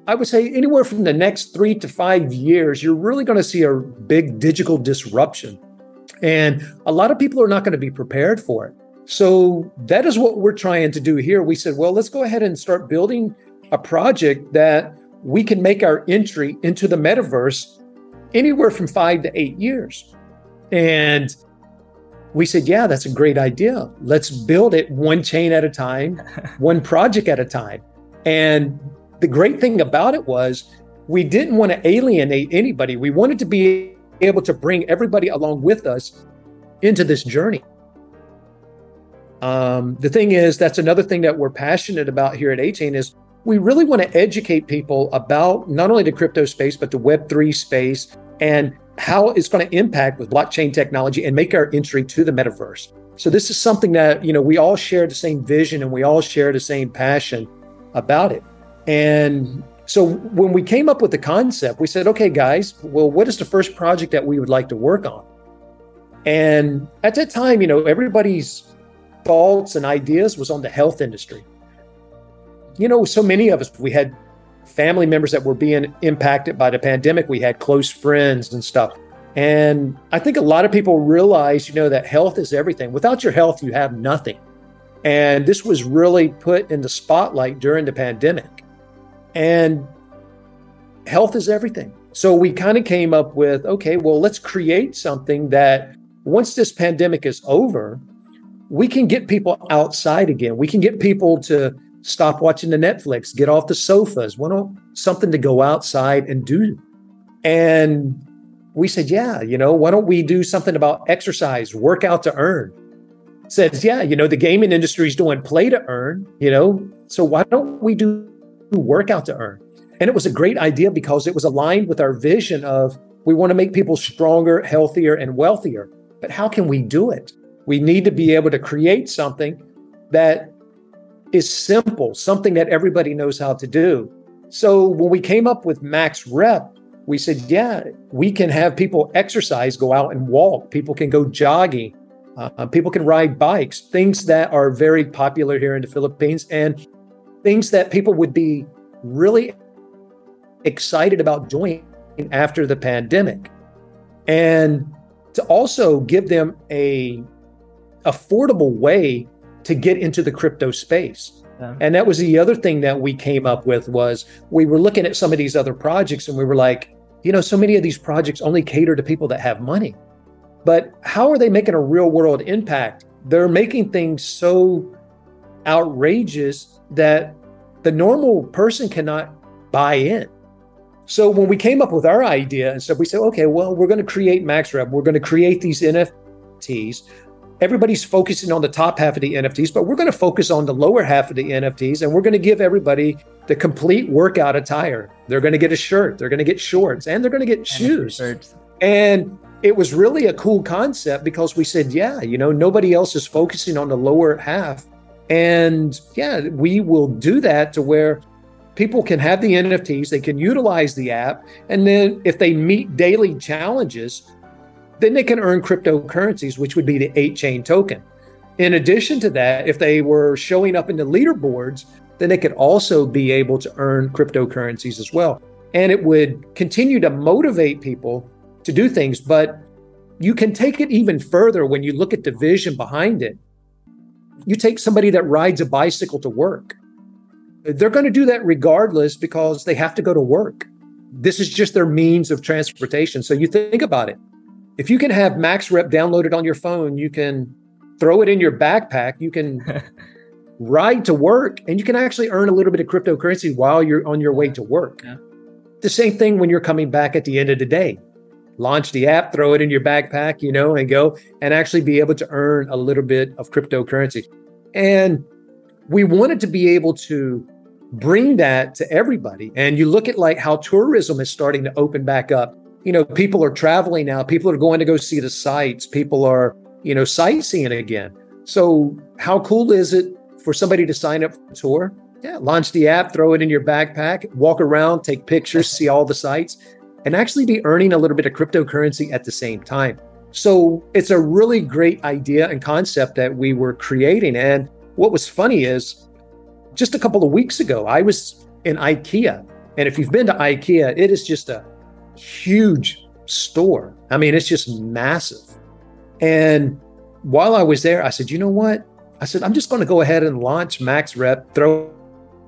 I 0.07 0.15
would 0.15 0.27
say 0.27 0.49
anywhere 0.53 0.83
from 0.83 1.03
the 1.03 1.13
next 1.13 1.53
three 1.53 1.75
to 1.75 1.87
five 1.87 2.33
years, 2.33 2.83
you're 2.83 2.95
really 2.95 3.23
going 3.23 3.37
to 3.37 3.43
see 3.43 3.63
a 3.63 3.73
big 3.73 4.39
digital 4.39 4.77
disruption. 4.77 5.59
And 6.21 6.61
a 6.85 6.91
lot 6.91 7.11
of 7.11 7.19
people 7.19 7.41
are 7.41 7.47
not 7.47 7.63
going 7.63 7.71
to 7.71 7.77
be 7.77 7.91
prepared 7.91 8.39
for 8.39 8.65
it. 8.65 8.73
So 9.05 9.71
that 9.85 10.05
is 10.05 10.17
what 10.17 10.37
we're 10.37 10.53
trying 10.53 10.91
to 10.91 10.99
do 10.99 11.17
here. 11.17 11.43
We 11.43 11.55
said, 11.55 11.77
well, 11.77 11.91
let's 11.91 12.09
go 12.09 12.23
ahead 12.23 12.43
and 12.43 12.57
start 12.57 12.89
building 12.89 13.35
a 13.71 13.77
project 13.77 14.53
that 14.53 14.97
we 15.23 15.43
can 15.43 15.61
make 15.61 15.83
our 15.83 16.03
entry 16.07 16.57
into 16.63 16.87
the 16.87 16.95
metaverse 16.95 17.81
anywhere 18.33 18.71
from 18.71 18.87
five 18.87 19.23
to 19.23 19.39
eight 19.39 19.57
years. 19.57 20.13
And 20.71 21.33
we 22.33 22.45
said, 22.45 22.67
yeah, 22.67 22.87
that's 22.87 23.05
a 23.05 23.11
great 23.11 23.37
idea. 23.37 23.89
Let's 24.01 24.29
build 24.29 24.73
it 24.73 24.89
one 24.89 25.23
chain 25.23 25.51
at 25.51 25.63
a 25.63 25.69
time, 25.69 26.17
one 26.57 26.81
project 26.81 27.27
at 27.27 27.39
a 27.39 27.45
time. 27.45 27.81
And 28.25 28.79
the 29.19 29.27
great 29.27 29.59
thing 29.59 29.81
about 29.81 30.13
it 30.13 30.25
was 30.25 30.75
we 31.07 31.23
didn't 31.23 31.57
want 31.57 31.71
to 31.71 31.87
alienate 31.87 32.49
anybody. 32.51 32.95
We 32.95 33.09
wanted 33.09 33.39
to 33.39 33.45
be 33.45 33.95
able 34.21 34.41
to 34.43 34.53
bring 34.53 34.89
everybody 34.89 35.27
along 35.27 35.61
with 35.61 35.85
us 35.85 36.25
into 36.81 37.03
this 37.03 37.23
journey. 37.23 37.63
Um, 39.41 39.97
the 39.99 40.09
thing 40.09 40.31
is, 40.31 40.57
that's 40.57 40.77
another 40.77 41.03
thing 41.03 41.21
that 41.21 41.37
we're 41.37 41.49
passionate 41.49 42.07
about 42.07 42.37
here 42.37 42.51
at 42.51 42.59
18 42.59 42.95
is 42.95 43.15
we 43.43 43.57
really 43.57 43.83
want 43.83 44.01
to 44.01 44.17
educate 44.17 44.67
people 44.67 45.11
about 45.11 45.69
not 45.69 45.91
only 45.91 46.03
the 46.03 46.13
crypto 46.13 46.45
space, 46.45 46.77
but 46.77 46.91
the 46.91 46.99
Web3 46.99 47.53
space 47.53 48.15
and 48.39 48.73
how 48.97 49.29
it's 49.31 49.49
going 49.49 49.67
to 49.67 49.75
impact 49.75 50.19
with 50.19 50.29
blockchain 50.29 50.71
technology 50.71 51.25
and 51.25 51.35
make 51.35 51.53
our 51.53 51.69
entry 51.73 52.05
to 52.05 52.23
the 52.23 52.31
metaverse. 52.31 52.93
So 53.17 53.29
this 53.29 53.49
is 53.49 53.59
something 53.59 53.91
that, 53.93 54.23
you 54.23 54.31
know, 54.31 54.41
we 54.41 54.57
all 54.57 54.77
share 54.77 55.07
the 55.07 55.15
same 55.15 55.43
vision 55.43 55.81
and 55.81 55.91
we 55.91 56.03
all 56.03 56.21
share 56.21 56.53
the 56.53 56.59
same 56.59 56.89
passion 56.89 57.47
about 57.93 58.31
it. 58.31 58.43
And 58.87 59.63
so 59.85 60.05
when 60.05 60.53
we 60.53 60.63
came 60.63 60.89
up 60.89 61.01
with 61.01 61.11
the 61.11 61.17
concept, 61.17 61.79
we 61.79 61.87
said, 61.87 62.07
okay, 62.07 62.29
guys, 62.29 62.73
well, 62.83 63.09
what 63.09 63.27
is 63.27 63.37
the 63.37 63.45
first 63.45 63.75
project 63.75 64.11
that 64.11 64.25
we 64.25 64.39
would 64.39 64.49
like 64.49 64.69
to 64.69 64.75
work 64.75 65.05
on? 65.05 65.25
And 66.25 66.87
at 67.03 67.15
that 67.15 67.29
time, 67.29 67.61
you 67.61 67.67
know, 67.67 67.83
everybody's 67.83 68.63
thoughts 69.25 69.75
and 69.75 69.85
ideas 69.85 70.37
was 70.37 70.49
on 70.49 70.61
the 70.61 70.69
health 70.69 71.01
industry. 71.01 71.43
You 72.77 72.87
know, 72.87 73.05
so 73.05 73.21
many 73.21 73.49
of 73.49 73.61
us, 73.61 73.71
we 73.77 73.91
had 73.91 74.15
family 74.65 75.05
members 75.05 75.31
that 75.31 75.43
were 75.43 75.53
being 75.53 75.93
impacted 76.01 76.57
by 76.57 76.69
the 76.69 76.79
pandemic. 76.79 77.27
We 77.29 77.39
had 77.39 77.59
close 77.59 77.89
friends 77.89 78.53
and 78.53 78.63
stuff. 78.63 78.97
And 79.35 79.97
I 80.11 80.19
think 80.19 80.37
a 80.37 80.41
lot 80.41 80.63
of 80.63 80.71
people 80.71 80.99
realize, 80.99 81.67
you 81.67 81.75
know, 81.75 81.89
that 81.89 82.05
health 82.05 82.37
is 82.37 82.53
everything. 82.53 82.91
Without 82.91 83.23
your 83.23 83.33
health, 83.33 83.63
you 83.63 83.73
have 83.73 83.97
nothing. 83.97 84.37
And 85.03 85.45
this 85.45 85.65
was 85.65 85.83
really 85.83 86.29
put 86.29 86.71
in 86.71 86.81
the 86.81 86.89
spotlight 86.89 87.59
during 87.59 87.85
the 87.85 87.93
pandemic. 87.93 88.63
And 89.35 89.85
health 91.07 91.35
is 91.35 91.49
everything. 91.49 91.93
So 92.13 92.33
we 92.33 92.51
kind 92.51 92.77
of 92.77 92.85
came 92.85 93.13
up 93.13 93.35
with 93.35 93.65
okay, 93.65 93.97
well, 93.97 94.19
let's 94.19 94.39
create 94.39 94.95
something 94.95 95.49
that 95.49 95.95
once 96.23 96.55
this 96.55 96.71
pandemic 96.71 97.25
is 97.25 97.41
over, 97.45 97.99
we 98.69 98.87
can 98.87 99.07
get 99.07 99.27
people 99.27 99.57
outside 99.69 100.29
again. 100.29 100.57
We 100.57 100.67
can 100.67 100.79
get 100.79 100.99
people 100.99 101.39
to 101.41 101.75
stop 102.01 102.41
watching 102.41 102.69
the 102.69 102.77
Netflix, 102.77 103.35
get 103.35 103.49
off 103.49 103.67
the 103.67 103.75
sofas, 103.75 104.37
want 104.37 104.77
something 104.93 105.31
to 105.31 105.37
go 105.37 105.61
outside 105.61 106.29
and 106.29 106.45
do. 106.45 106.79
And 107.43 108.25
we 108.73 108.87
said, 108.87 109.09
yeah, 109.09 109.41
you 109.41 109.57
know, 109.57 109.73
why 109.73 109.91
don't 109.91 110.05
we 110.05 110.23
do 110.23 110.43
something 110.43 110.75
about 110.75 111.01
exercise, 111.09 111.75
workout 111.75 112.23
to 112.23 112.33
earn? 112.35 112.73
Says, 113.53 113.83
yeah, 113.83 114.01
you 114.01 114.15
know, 114.15 114.25
the 114.25 114.35
gaming 114.35 114.71
industry 114.71 115.07
is 115.07 115.15
doing 115.15 115.39
play 115.39 115.69
to 115.69 115.79
earn, 115.87 116.25
you 116.39 116.49
know, 116.49 116.89
so 117.05 117.23
why 117.23 117.43
don't 117.43 117.83
we 117.83 117.93
do 117.93 118.27
workout 118.71 119.27
to 119.27 119.37
earn? 119.37 119.61
And 119.99 120.07
it 120.07 120.15
was 120.15 120.25
a 120.25 120.31
great 120.31 120.57
idea 120.57 120.89
because 120.89 121.27
it 121.27 121.35
was 121.35 121.43
aligned 121.43 121.87
with 121.87 122.01
our 122.01 122.13
vision 122.13 122.65
of 122.65 122.97
we 123.25 123.35
want 123.35 123.51
to 123.51 123.53
make 123.53 123.71
people 123.71 123.95
stronger, 123.95 124.63
healthier, 124.63 125.13
and 125.13 125.37
wealthier. 125.37 125.87
But 126.19 126.31
how 126.31 126.49
can 126.49 126.67
we 126.67 126.81
do 126.81 127.11
it? 127.11 127.31
We 127.67 127.79
need 127.79 128.05
to 128.05 128.11
be 128.11 128.33
able 128.33 128.49
to 128.49 128.57
create 128.57 129.07
something 129.07 129.61
that 130.09 130.51
is 131.31 131.47
simple, 131.47 132.15
something 132.15 132.55
that 132.55 132.69
everybody 132.69 133.13
knows 133.13 133.37
how 133.37 133.53
to 133.53 133.67
do. 133.67 134.11
So 134.49 134.87
when 134.87 135.11
we 135.11 135.19
came 135.19 135.45
up 135.45 135.63
with 135.63 135.83
Max 135.83 136.25
Rep, 136.25 136.75
we 137.05 137.19
said, 137.19 137.37
yeah, 137.41 137.83
we 138.11 138.31
can 138.31 138.49
have 138.49 138.75
people 138.75 139.11
exercise, 139.13 139.77
go 139.77 139.93
out 139.93 140.11
and 140.11 140.27
walk. 140.27 140.71
People 140.71 140.95
can 140.95 141.11
go 141.11 141.23
jogging. 141.23 141.95
Uh, 142.37 142.65
people 142.65 142.89
can 142.89 143.05
ride 143.05 143.37
bikes, 143.37 143.81
things 143.81 144.25
that 144.25 144.51
are 144.51 144.71
very 144.71 145.05
popular 145.05 145.59
here 145.59 145.75
in 145.75 145.81
the 145.81 145.87
Philippines, 145.87 146.47
and 146.49 146.87
things 147.43 147.69
that 147.71 147.91
people 147.91 148.13
would 148.13 148.33
be 148.33 148.65
really 149.03 149.53
excited 150.63 151.21
about 151.21 151.49
doing 151.49 151.85
after 152.31 152.65
the 152.65 152.75
pandemic. 152.75 153.51
And 154.27 154.91
to 155.33 155.43
also 155.43 155.99
give 156.01 156.29
them 156.29 156.55
a 156.71 157.23
affordable 158.05 158.71
way 158.71 159.27
to 159.63 159.75
get 159.75 159.97
into 159.97 160.21
the 160.21 160.31
crypto 160.31 160.71
space. 160.71 161.43
Yeah. 161.59 161.75
And 161.79 161.95
that 161.95 162.05
was 162.05 162.17
the 162.17 162.37
other 162.37 162.55
thing 162.55 162.81
that 162.81 162.99
we 162.99 163.13
came 163.13 163.45
up 163.45 163.65
with 163.65 163.87
was 163.87 164.25
we 164.49 164.65
were 164.65 164.79
looking 164.79 165.05
at 165.05 165.15
some 165.15 165.31
of 165.31 165.37
these 165.37 165.55
other 165.55 165.73
projects 165.73 166.27
and 166.27 166.37
we 166.37 166.45
were 166.45 166.55
like, 166.55 166.95
you 167.23 167.31
know, 167.31 167.41
so 167.41 167.55
many 167.55 167.75
of 167.75 167.83
these 167.83 167.97
projects 167.97 168.41
only 168.41 168.61
cater 168.61 168.95
to 168.95 169.03
people 169.03 169.27
that 169.29 169.39
have 169.39 169.61
money. 169.61 169.95
But 170.65 170.93
how 171.01 171.31
are 171.31 171.37
they 171.37 171.49
making 171.49 171.73
a 171.73 171.79
real 171.79 172.09
world 172.09 172.41
impact? 172.41 173.05
They're 173.25 173.49
making 173.49 173.91
things 173.91 174.23
so 174.23 174.95
outrageous 175.65 176.79
that 176.91 177.35
the 177.83 177.91
normal 177.91 178.43
person 178.45 178.89
cannot 178.89 179.33
buy 179.71 179.95
in. 179.95 180.29
So 181.05 181.29
when 181.29 181.47
we 181.49 181.57
came 181.57 181.81
up 181.81 181.91
with 181.91 182.05
our 182.05 182.23
idea 182.23 182.71
and 182.71 182.81
stuff, 182.81 182.97
we 182.97 183.05
said, 183.05 183.19
okay, 183.19 183.45
well, 183.45 183.75
we're 183.75 183.87
going 183.87 183.97
to 183.97 184.05
create 184.05 184.45
MaxRep. 184.45 184.89
We're 184.89 185.01
going 185.01 185.13
to 185.15 185.19
create 185.19 185.59
these 185.59 185.81
NFTs. 185.81 187.03
Everybody's 187.59 188.03
focusing 188.03 188.51
on 188.51 188.61
the 188.61 188.69
top 188.69 188.99
half 188.99 189.15
of 189.15 189.21
the 189.21 189.33
NFTs, 189.33 189.73
but 189.73 189.83
we're 189.83 189.95
going 189.95 190.11
to 190.11 190.17
focus 190.17 190.49
on 190.49 190.65
the 190.65 190.73
lower 190.73 191.03
half 191.03 191.29
of 191.29 191.35
the 191.35 191.43
NFTs 191.43 192.01
and 192.01 192.11
we're 192.13 192.21
going 192.21 192.33
to 192.33 192.39
give 192.39 192.61
everybody 192.61 193.17
the 193.47 193.55
complete 193.55 194.09
workout 194.09 194.55
attire. 194.55 195.11
They're 195.27 195.41
going 195.41 195.53
to 195.53 195.57
get 195.57 195.71
a 195.71 195.75
shirt, 195.75 196.17
they're 196.17 196.29
going 196.29 196.39
to 196.39 196.45
get 196.45 196.59
shorts, 196.59 197.07
and 197.07 197.23
they're 197.23 197.31
going 197.31 197.45
to 197.45 197.55
get 197.55 197.67
shoes. 197.67 198.19
And 198.81 199.37
it 199.63 199.75
was 199.75 199.93
really 199.93 200.25
a 200.25 200.33
cool 200.33 200.61
concept 200.61 201.23
because 201.23 201.55
we 201.55 201.63
said, 201.63 201.93
yeah, 201.93 202.21
you 202.21 202.37
know, 202.37 202.51
nobody 202.51 202.93
else 202.93 203.15
is 203.15 203.25
focusing 203.25 203.77
on 203.77 203.87
the 203.87 203.97
lower 203.97 204.35
half. 204.35 204.85
And 205.29 205.99
yeah, 206.15 206.49
we 206.49 206.81
will 206.81 207.07
do 207.07 207.39
that 207.39 207.71
to 207.73 207.81
where 207.81 208.21
people 208.75 209.01
can 209.01 209.19
have 209.19 209.39
the 209.39 209.53
NFTs, 209.53 210.09
they 210.09 210.19
can 210.19 210.37
utilize 210.37 210.95
the 210.95 211.11
app, 211.11 211.45
and 211.69 211.87
then 211.87 212.21
if 212.25 212.39
they 212.39 212.53
meet 212.53 212.97
daily 212.97 213.35
challenges, 213.35 214.23
then 214.99 215.13
they 215.13 215.23
can 215.23 215.39
earn 215.39 215.61
cryptocurrencies, 215.61 216.57
which 216.57 216.75
would 216.75 216.85
be 216.85 216.97
the 216.97 217.09
8chain 217.09 217.63
token. 217.63 218.03
In 218.57 218.73
addition 218.73 219.19
to 219.21 219.29
that, 219.31 219.67
if 219.67 219.79
they 219.79 220.01
were 220.01 220.35
showing 220.35 220.75
up 220.75 220.89
in 220.89 220.97
the 220.97 221.05
leaderboards, 221.05 221.85
then 222.17 222.29
they 222.29 222.37
could 222.37 222.53
also 222.53 223.05
be 223.05 223.31
able 223.31 223.57
to 223.59 223.71
earn 223.77 224.09
cryptocurrencies 224.09 224.99
as 224.99 225.13
well. 225.13 225.41
And 225.73 225.91
it 225.91 226.03
would 226.03 226.53
continue 226.53 226.99
to 226.99 227.09
motivate 227.09 227.81
people 227.81 228.29
to 228.65 228.71
do 228.71 228.89
things, 228.89 229.19
but 229.21 229.59
you 230.19 230.33
can 230.33 230.53
take 230.53 230.79
it 230.79 230.91
even 230.91 231.19
further 231.19 231.65
when 231.65 231.83
you 231.83 231.93
look 231.93 232.13
at 232.13 232.23
the 232.23 232.31
vision 232.31 232.75
behind 232.75 233.21
it. 233.21 233.37
You 234.45 234.55
take 234.55 234.79
somebody 234.79 235.09
that 235.09 235.23
rides 235.25 235.61
a 235.61 235.65
bicycle 235.65 236.19
to 236.19 236.29
work. 236.29 236.75
They're 237.63 237.89
going 237.89 238.05
to 238.05 238.11
do 238.11 238.25
that 238.25 238.45
regardless 238.45 239.15
because 239.15 239.65
they 239.65 239.75
have 239.75 239.95
to 239.95 240.01
go 240.01 240.13
to 240.13 240.19
work. 240.19 240.65
This 241.11 241.39
is 241.39 241.49
just 241.49 241.73
their 241.73 241.85
means 241.85 242.31
of 242.31 242.41
transportation. 242.41 243.23
So 243.23 243.33
you 243.33 243.47
think 243.47 243.81
about 243.81 244.09
it. 244.09 244.17
If 244.77 244.89
you 244.89 244.97
can 244.97 245.11
have 245.11 245.33
MaxRep 245.33 245.91
downloaded 245.91 246.33
on 246.33 246.43
your 246.43 246.55
phone, 246.55 246.97
you 246.97 247.09
can 247.09 247.53
throw 247.99 248.21
it 248.21 248.29
in 248.29 248.39
your 248.39 248.51
backpack, 248.51 249.13
you 249.19 249.29
can 249.29 249.61
ride 250.59 251.05
to 251.05 251.13
work, 251.13 251.59
and 251.67 251.79
you 251.79 251.85
can 251.85 251.95
actually 251.95 252.29
earn 252.29 252.49
a 252.49 252.51
little 252.51 252.71
bit 252.71 252.81
of 252.81 252.87
cryptocurrency 252.87 253.55
while 253.55 253.83
you're 253.83 254.05
on 254.07 254.19
your 254.19 254.33
way 254.33 254.49
to 254.49 254.63
work. 254.63 255.01
Yeah. 255.03 255.17
The 255.81 255.89
same 255.89 256.17
thing 256.17 256.39
when 256.39 256.49
you're 256.49 256.59
coming 256.59 256.89
back 256.89 257.15
at 257.15 257.25
the 257.25 257.39
end 257.39 257.49
of 257.49 257.59
the 257.59 257.65
day 257.65 257.99
launch 258.57 258.91
the 258.91 259.07
app, 259.07 259.33
throw 259.33 259.53
it 259.53 259.61
in 259.61 259.69
your 259.69 259.81
backpack, 259.81 260.41
you 260.41 260.51
know, 260.51 260.75
and 260.75 260.89
go 260.89 261.17
and 261.41 261.53
actually 261.53 261.81
be 261.81 261.99
able 261.99 262.15
to 262.15 262.27
earn 262.29 262.69
a 262.69 262.75
little 262.75 263.03
bit 263.03 263.33
of 263.37 263.51
cryptocurrency. 263.51 264.25
And 264.73 265.23
we 265.89 266.03
wanted 266.03 266.39
to 266.41 266.47
be 266.47 266.69
able 266.69 266.93
to 266.93 267.47
bring 267.93 268.37
that 268.37 268.75
to 268.75 268.91
everybody. 268.91 269.51
And 269.55 269.77
you 269.77 269.89
look 269.89 270.07
at 270.07 270.17
like 270.17 270.37
how 270.37 270.57
tourism 270.57 271.19
is 271.19 271.29
starting 271.29 271.63
to 271.63 271.73
open 271.77 272.03
back 272.03 272.31
up. 272.31 272.57
You 272.83 272.91
know, 272.91 273.05
people 273.05 273.43
are 273.43 273.51
traveling 273.51 274.05
now, 274.05 274.23
people 274.23 274.51
are 274.51 274.57
going 274.57 274.79
to 274.79 274.85
go 274.85 274.97
see 274.97 275.19
the 275.19 275.29
sites, 275.29 275.87
people 275.87 276.25
are, 276.25 276.55
you 276.83 276.93
know, 276.93 277.05
sightseeing 277.05 277.71
again. 277.71 278.13
So, 278.43 278.97
how 279.19 279.39
cool 279.39 279.71
is 279.71 279.93
it 279.93 280.13
for 280.43 280.53
somebody 280.53 280.85
to 280.85 280.93
sign 280.93 281.23
up 281.23 281.33
for 281.33 281.51
a 281.51 281.55
tour? 281.55 281.93
Yeah, 282.21 282.37
launch 282.37 282.73
the 282.73 282.89
app, 282.89 283.13
throw 283.13 283.33
it 283.33 283.41
in 283.41 283.49
your 283.49 283.63
backpack, 283.63 284.33
walk 284.35 284.59
around, 284.59 285.03
take 285.03 285.25
pictures, 285.25 285.69
see 285.69 285.87
all 285.87 286.03
the 286.03 286.13
sites 286.13 286.57
and 287.05 287.15
actually 287.15 287.45
be 287.45 287.63
earning 287.65 287.93
a 287.93 287.97
little 287.97 288.15
bit 288.15 288.25
of 288.25 288.33
cryptocurrency 288.33 289.11
at 289.11 289.23
the 289.23 289.31
same 289.31 289.61
time. 289.61 289.99
So 290.31 290.83
it's 290.93 291.11
a 291.11 291.19
really 291.19 291.59
great 291.59 292.03
idea 292.03 292.49
and 292.49 292.61
concept 292.61 293.15
that 293.15 293.35
we 293.35 293.53
were 293.53 293.73
creating. 293.73 294.35
And 294.35 294.69
what 294.95 295.11
was 295.11 295.27
funny 295.27 295.63
is 295.63 296.07
just 296.73 296.95
a 296.95 296.99
couple 296.99 297.23
of 297.23 297.31
weeks 297.31 297.59
ago, 297.59 297.85
I 297.85 298.01
was 298.01 298.45
in 298.65 298.77
IKEA. 298.77 299.45
And 299.77 299.87
if 299.87 299.97
you've 299.99 300.11
been 300.11 300.25
to 300.27 300.33
IKEA, 300.33 300.97
it 300.97 301.11
is 301.11 301.25
just 301.25 301.49
a 301.49 301.65
huge 302.15 303.07
store. 303.25 303.95
I 304.09 304.17
mean, 304.17 304.33
it's 304.33 304.47
just 304.47 304.69
massive. 304.81 305.57
And 306.21 306.79
while 307.23 307.55
I 307.55 307.63
was 307.63 307.83
there, 307.83 308.03
I 308.03 308.09
said, 308.09 308.29
you 308.29 308.37
know 308.37 308.49
what? 308.49 308.85
I 309.21 309.25
said, 309.25 309.43
I'm 309.43 309.53
just 309.53 309.69
going 309.69 309.79
to 309.79 309.85
go 309.85 310.01
ahead 310.01 310.23
and 310.23 310.39
launch 310.39 310.81
Max 310.81 311.15
Rep, 311.15 311.53
throw 311.53 311.91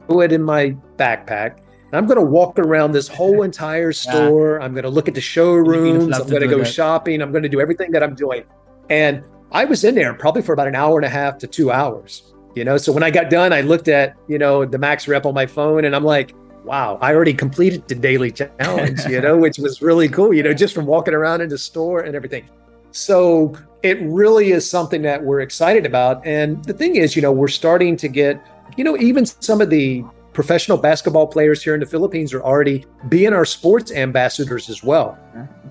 it 0.10 0.32
in 0.32 0.44
my 0.44 0.76
backpack, 0.98 1.60
I'm 1.96 2.06
going 2.06 2.20
to 2.20 2.26
walk 2.26 2.60
around 2.60 2.92
this 2.92 3.08
whole 3.08 3.42
entire 3.50 3.92
store. 3.92 4.58
Yeah. 4.58 4.66
I'm 4.66 4.74
going 4.74 4.84
to 4.84 4.90
look 4.90 5.08
at 5.08 5.14
the 5.14 5.22
showrooms. 5.22 6.18
I'm 6.20 6.28
going 6.28 6.42
to 6.42 6.48
go 6.48 6.60
that. 6.60 6.66
shopping. 6.66 7.22
I'm 7.22 7.32
going 7.32 7.44
to 7.44 7.50
do 7.50 7.62
everything 7.62 7.92
that 7.92 8.04
I'm 8.04 8.16
doing. 8.16 8.44
And 8.90 9.24
I 9.52 9.66
was 9.66 9.84
in 9.84 9.96
there 9.96 10.14
probably 10.14 10.42
for 10.42 10.54
about 10.54 10.68
an 10.68 10.76
hour 10.76 10.98
and 10.98 11.06
a 11.06 11.10
half 11.10 11.38
to 11.40 11.48
two 11.48 11.72
hours. 11.72 12.34
You 12.56 12.64
know, 12.64 12.78
so 12.78 12.94
when 12.94 13.04
I 13.04 13.12
got 13.12 13.30
done, 13.30 13.52
I 13.52 13.62
looked 13.62 13.90
at 13.90 14.16
you 14.30 14.38
know 14.38 14.64
the 14.64 14.78
max 14.78 15.10
rep 15.10 15.26
on 15.26 15.34
my 15.34 15.46
phone, 15.46 15.84
and 15.84 15.94
I'm 15.94 16.06
like, 16.06 16.34
wow, 16.64 16.98
I 17.02 17.14
already 17.14 17.34
completed 17.34 17.86
the 17.88 17.96
daily 17.96 18.32
challenge. 18.32 19.06
You 19.06 19.20
know, 19.20 19.38
which 19.38 19.58
was 19.58 19.82
really 19.82 20.08
cool. 20.08 20.34
You 20.34 20.44
know, 20.44 20.54
just 20.54 20.74
from 20.74 20.86
walking 20.86 21.14
around 21.14 21.42
in 21.42 21.50
the 21.50 21.58
store 21.58 22.02
and 22.02 22.16
everything. 22.16 22.50
So 22.92 23.54
it 23.84 24.02
really 24.04 24.52
is 24.52 24.68
something 24.70 25.02
that 25.02 25.22
we're 25.22 25.42
excited 25.42 25.86
about. 25.86 26.26
And 26.26 26.64
the 26.64 26.74
thing 26.74 26.96
is, 26.96 27.14
you 27.16 27.22
know, 27.22 27.32
we're 27.32 27.50
starting 27.50 27.98
to 27.98 28.08
get, 28.08 28.42
you 28.78 28.86
know, 28.86 28.98
even 28.98 29.26
some 29.26 29.60
of 29.60 29.70
the 29.70 30.06
professional 30.36 30.78
basketball 30.78 31.26
players 31.26 31.64
here 31.64 31.74
in 31.74 31.80
the 31.80 31.86
Philippines 31.86 32.34
are 32.34 32.44
already 32.44 32.86
being 33.10 33.34
our 33.34 33.46
sports 33.46 33.92
ambassadors 33.92 34.70
as 34.70 34.84
well. 34.84 35.18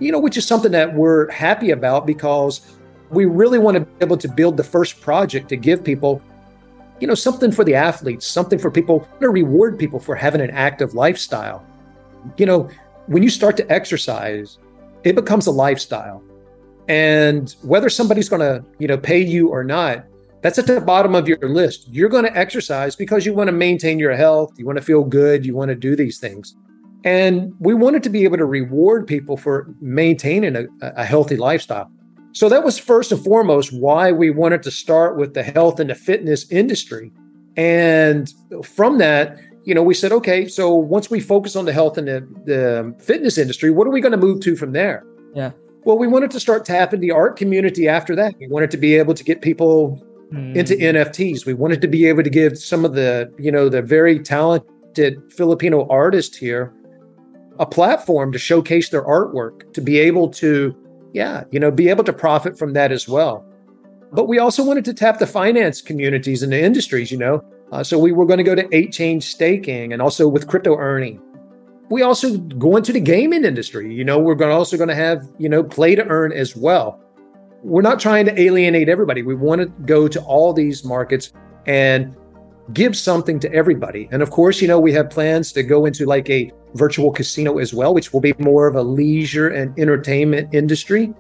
You 0.00 0.10
know, 0.10 0.18
which 0.18 0.36
is 0.36 0.46
something 0.46 0.72
that 0.72 0.92
we're 0.92 1.30
happy 1.30 1.70
about 1.70 2.06
because 2.06 2.76
we 3.10 3.26
really 3.26 3.58
want 3.58 3.76
to 3.76 3.80
be 3.82 3.90
able 4.00 4.16
to 4.16 4.28
build 4.28 4.56
the 4.56 4.64
first 4.64 5.00
project 5.00 5.48
to 5.50 5.56
give 5.56 5.84
people, 5.84 6.20
you 6.98 7.06
know, 7.06 7.14
something 7.14 7.52
for 7.52 7.62
the 7.62 7.74
athletes, 7.74 8.26
something 8.26 8.58
for 8.58 8.70
people 8.70 9.06
to 9.20 9.28
reward 9.28 9.78
people 9.78 10.00
for 10.00 10.16
having 10.16 10.40
an 10.40 10.50
active 10.50 10.94
lifestyle. 10.94 11.64
You 12.38 12.46
know, 12.46 12.70
when 13.06 13.22
you 13.22 13.30
start 13.30 13.56
to 13.58 13.70
exercise, 13.70 14.58
it 15.04 15.14
becomes 15.14 15.46
a 15.46 15.52
lifestyle. 15.52 16.22
And 16.88 17.54
whether 17.62 17.88
somebody's 17.88 18.28
going 18.28 18.40
to, 18.40 18.64
you 18.78 18.88
know, 18.88 18.98
pay 18.98 19.20
you 19.20 19.48
or 19.48 19.62
not, 19.62 20.04
that's 20.44 20.58
at 20.58 20.66
the 20.66 20.78
bottom 20.78 21.14
of 21.14 21.26
your 21.26 21.38
list. 21.40 21.88
You're 21.90 22.10
going 22.10 22.26
to 22.26 22.36
exercise 22.36 22.94
because 22.94 23.24
you 23.24 23.32
want 23.32 23.48
to 23.48 23.52
maintain 23.52 23.98
your 23.98 24.14
health, 24.14 24.52
you 24.58 24.66
want 24.66 24.76
to 24.76 24.84
feel 24.84 25.02
good, 25.02 25.46
you 25.46 25.54
want 25.54 25.70
to 25.70 25.74
do 25.74 25.96
these 25.96 26.18
things. 26.18 26.54
And 27.02 27.54
we 27.60 27.72
wanted 27.72 28.02
to 28.02 28.10
be 28.10 28.24
able 28.24 28.36
to 28.36 28.44
reward 28.44 29.06
people 29.06 29.38
for 29.38 29.74
maintaining 29.80 30.54
a, 30.54 30.66
a 30.82 31.02
healthy 31.02 31.38
lifestyle. 31.38 31.90
So 32.32 32.50
that 32.50 32.62
was 32.62 32.78
first 32.78 33.10
and 33.10 33.24
foremost 33.24 33.72
why 33.72 34.12
we 34.12 34.28
wanted 34.28 34.62
to 34.64 34.70
start 34.70 35.16
with 35.16 35.32
the 35.32 35.42
health 35.42 35.80
and 35.80 35.88
the 35.88 35.94
fitness 35.94 36.50
industry. 36.52 37.10
And 37.56 38.30
from 38.62 38.98
that, 38.98 39.38
you 39.64 39.74
know, 39.74 39.82
we 39.82 39.94
said, 39.94 40.12
okay, 40.12 40.46
so 40.46 40.74
once 40.74 41.10
we 41.10 41.20
focus 41.20 41.56
on 41.56 41.64
the 41.64 41.72
health 41.72 41.96
and 41.96 42.06
the, 42.06 42.20
the 42.44 42.94
fitness 43.02 43.38
industry, 43.38 43.70
what 43.70 43.86
are 43.86 43.90
we 43.90 44.02
going 44.02 44.12
to 44.12 44.18
move 44.18 44.40
to 44.42 44.56
from 44.56 44.72
there? 44.72 45.06
Yeah. 45.34 45.52
Well, 45.84 45.96
we 45.96 46.06
wanted 46.06 46.30
to 46.32 46.40
start 46.40 46.66
tapping 46.66 47.00
the 47.00 47.12
art 47.12 47.38
community 47.38 47.88
after 47.88 48.14
that. 48.16 48.34
We 48.38 48.48
wanted 48.48 48.70
to 48.72 48.76
be 48.76 48.94
able 48.96 49.14
to 49.14 49.24
get 49.24 49.40
people 49.40 50.06
mm. 50.32 50.56
into 50.56 50.74
NFTs. 50.74 51.46
We 51.46 51.54
wanted 51.54 51.80
to 51.80 51.88
be 51.88 52.06
able 52.06 52.22
to 52.22 52.30
give 52.30 52.58
some 52.58 52.84
of 52.84 52.94
the, 52.94 53.32
you 53.38 53.50
know, 53.50 53.68
the 53.68 53.82
very 53.82 54.18
talented 54.18 55.20
Filipino 55.32 55.86
artists 55.88 56.36
here 56.36 56.72
a 57.58 57.66
platform 57.66 58.32
to 58.32 58.38
showcase 58.38 58.88
their 58.88 59.04
artwork, 59.04 59.72
to 59.74 59.80
be 59.80 59.98
able 59.98 60.28
to, 60.28 60.74
yeah, 61.12 61.44
you 61.50 61.60
know, 61.60 61.70
be 61.70 61.88
able 61.88 62.04
to 62.04 62.12
profit 62.12 62.58
from 62.58 62.72
that 62.72 62.90
as 62.90 63.08
well. 63.08 63.46
But 64.12 64.26
we 64.26 64.38
also 64.38 64.64
wanted 64.64 64.84
to 64.86 64.94
tap 64.94 65.18
the 65.18 65.26
finance 65.26 65.80
communities 65.80 66.42
and 66.42 66.52
the 66.52 66.60
industries, 66.60 67.10
you 67.10 67.18
know. 67.18 67.44
Uh, 67.72 67.82
so 67.82 67.98
we 67.98 68.12
were 68.12 68.26
going 68.26 68.38
to 68.38 68.44
go 68.44 68.54
to 68.54 68.64
8chain 68.64 69.22
staking 69.22 69.92
and 69.92 70.00
also 70.00 70.28
with 70.28 70.46
crypto 70.48 70.76
earning. 70.76 71.20
We 71.90 72.02
also 72.02 72.38
go 72.38 72.76
into 72.76 72.92
the 72.92 73.00
gaming 73.00 73.44
industry. 73.44 73.92
You 73.92 74.04
know, 74.04 74.18
we're 74.18 74.34
going 74.34 74.52
also 74.52 74.76
going 74.76 74.88
to 74.88 74.94
have, 74.94 75.24
you 75.38 75.48
know, 75.48 75.62
play 75.62 75.94
to 75.94 76.04
earn 76.06 76.32
as 76.32 76.56
well 76.56 77.03
we're 77.64 77.82
not 77.82 77.98
trying 77.98 78.26
to 78.26 78.38
alienate 78.38 78.90
everybody. 78.90 79.22
We 79.22 79.34
want 79.34 79.62
to 79.62 79.66
go 79.86 80.06
to 80.06 80.20
all 80.20 80.52
these 80.52 80.84
markets 80.84 81.32
and 81.66 82.14
give 82.74 82.94
something 82.94 83.40
to 83.40 83.52
everybody. 83.54 84.06
And 84.12 84.22
of 84.22 84.30
course, 84.30 84.60
you 84.60 84.68
know, 84.68 84.78
we 84.78 84.92
have 84.92 85.08
plans 85.08 85.50
to 85.52 85.62
go 85.62 85.86
into 85.86 86.04
like 86.04 86.28
a 86.28 86.52
virtual 86.74 87.10
casino 87.10 87.58
as 87.58 87.72
well, 87.72 87.94
which 87.94 88.12
will 88.12 88.20
be 88.20 88.34
more 88.38 88.66
of 88.66 88.76
a 88.76 88.82
leisure 88.82 89.48
and 89.48 89.76
entertainment 89.78 90.54
industry. 90.54 91.14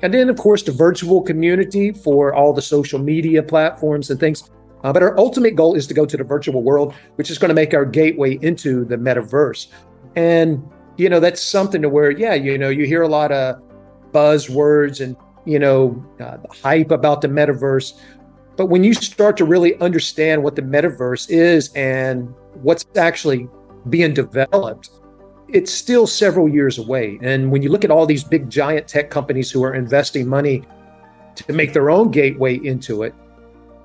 And 0.00 0.14
then, 0.14 0.30
of 0.30 0.38
course, 0.38 0.62
the 0.62 0.72
virtual 0.72 1.20
community 1.20 1.92
for 1.92 2.32
all 2.34 2.54
the 2.54 2.62
social 2.62 2.98
media 2.98 3.42
platforms 3.42 4.10
and 4.10 4.18
things. 4.18 4.50
Uh, 4.82 4.94
but 4.94 5.02
our 5.02 5.18
ultimate 5.18 5.54
goal 5.54 5.74
is 5.74 5.86
to 5.88 5.92
go 5.92 6.06
to 6.06 6.16
the 6.16 6.24
virtual 6.24 6.62
world, 6.62 6.94
which 7.16 7.30
is 7.30 7.36
going 7.36 7.50
to 7.50 7.54
make 7.54 7.74
our 7.74 7.84
gateway 7.84 8.38
into 8.40 8.86
the 8.86 8.96
metaverse. 8.96 9.66
And, 10.16 10.66
you 10.96 11.10
know, 11.10 11.20
that's 11.20 11.42
something 11.42 11.82
to 11.82 11.90
where, 11.90 12.10
yeah, 12.10 12.32
you 12.32 12.56
know, 12.56 12.70
you 12.70 12.86
hear 12.86 13.02
a 13.02 13.08
lot 13.08 13.30
of 13.30 13.60
buzzwords 14.12 15.04
and, 15.04 15.14
you 15.50 15.58
know, 15.58 16.04
uh, 16.20 16.36
the 16.36 16.48
hype 16.62 16.90
about 16.90 17.20
the 17.20 17.28
metaverse. 17.28 17.98
But 18.56 18.66
when 18.66 18.84
you 18.84 18.94
start 18.94 19.36
to 19.38 19.44
really 19.44 19.78
understand 19.80 20.42
what 20.42 20.54
the 20.54 20.62
metaverse 20.62 21.28
is 21.30 21.72
and 21.74 22.32
what's 22.62 22.84
actually 22.96 23.48
being 23.88 24.14
developed, 24.14 24.90
it's 25.48 25.72
still 25.72 26.06
several 26.06 26.48
years 26.48 26.78
away. 26.78 27.18
And 27.22 27.50
when 27.50 27.62
you 27.62 27.70
look 27.70 27.84
at 27.84 27.90
all 27.90 28.06
these 28.06 28.22
big 28.22 28.48
giant 28.48 28.86
tech 28.86 29.10
companies 29.10 29.50
who 29.50 29.64
are 29.64 29.74
investing 29.74 30.28
money 30.28 30.62
to 31.34 31.52
make 31.52 31.72
their 31.72 31.90
own 31.90 32.10
gateway 32.10 32.56
into 32.64 33.02
it, 33.02 33.14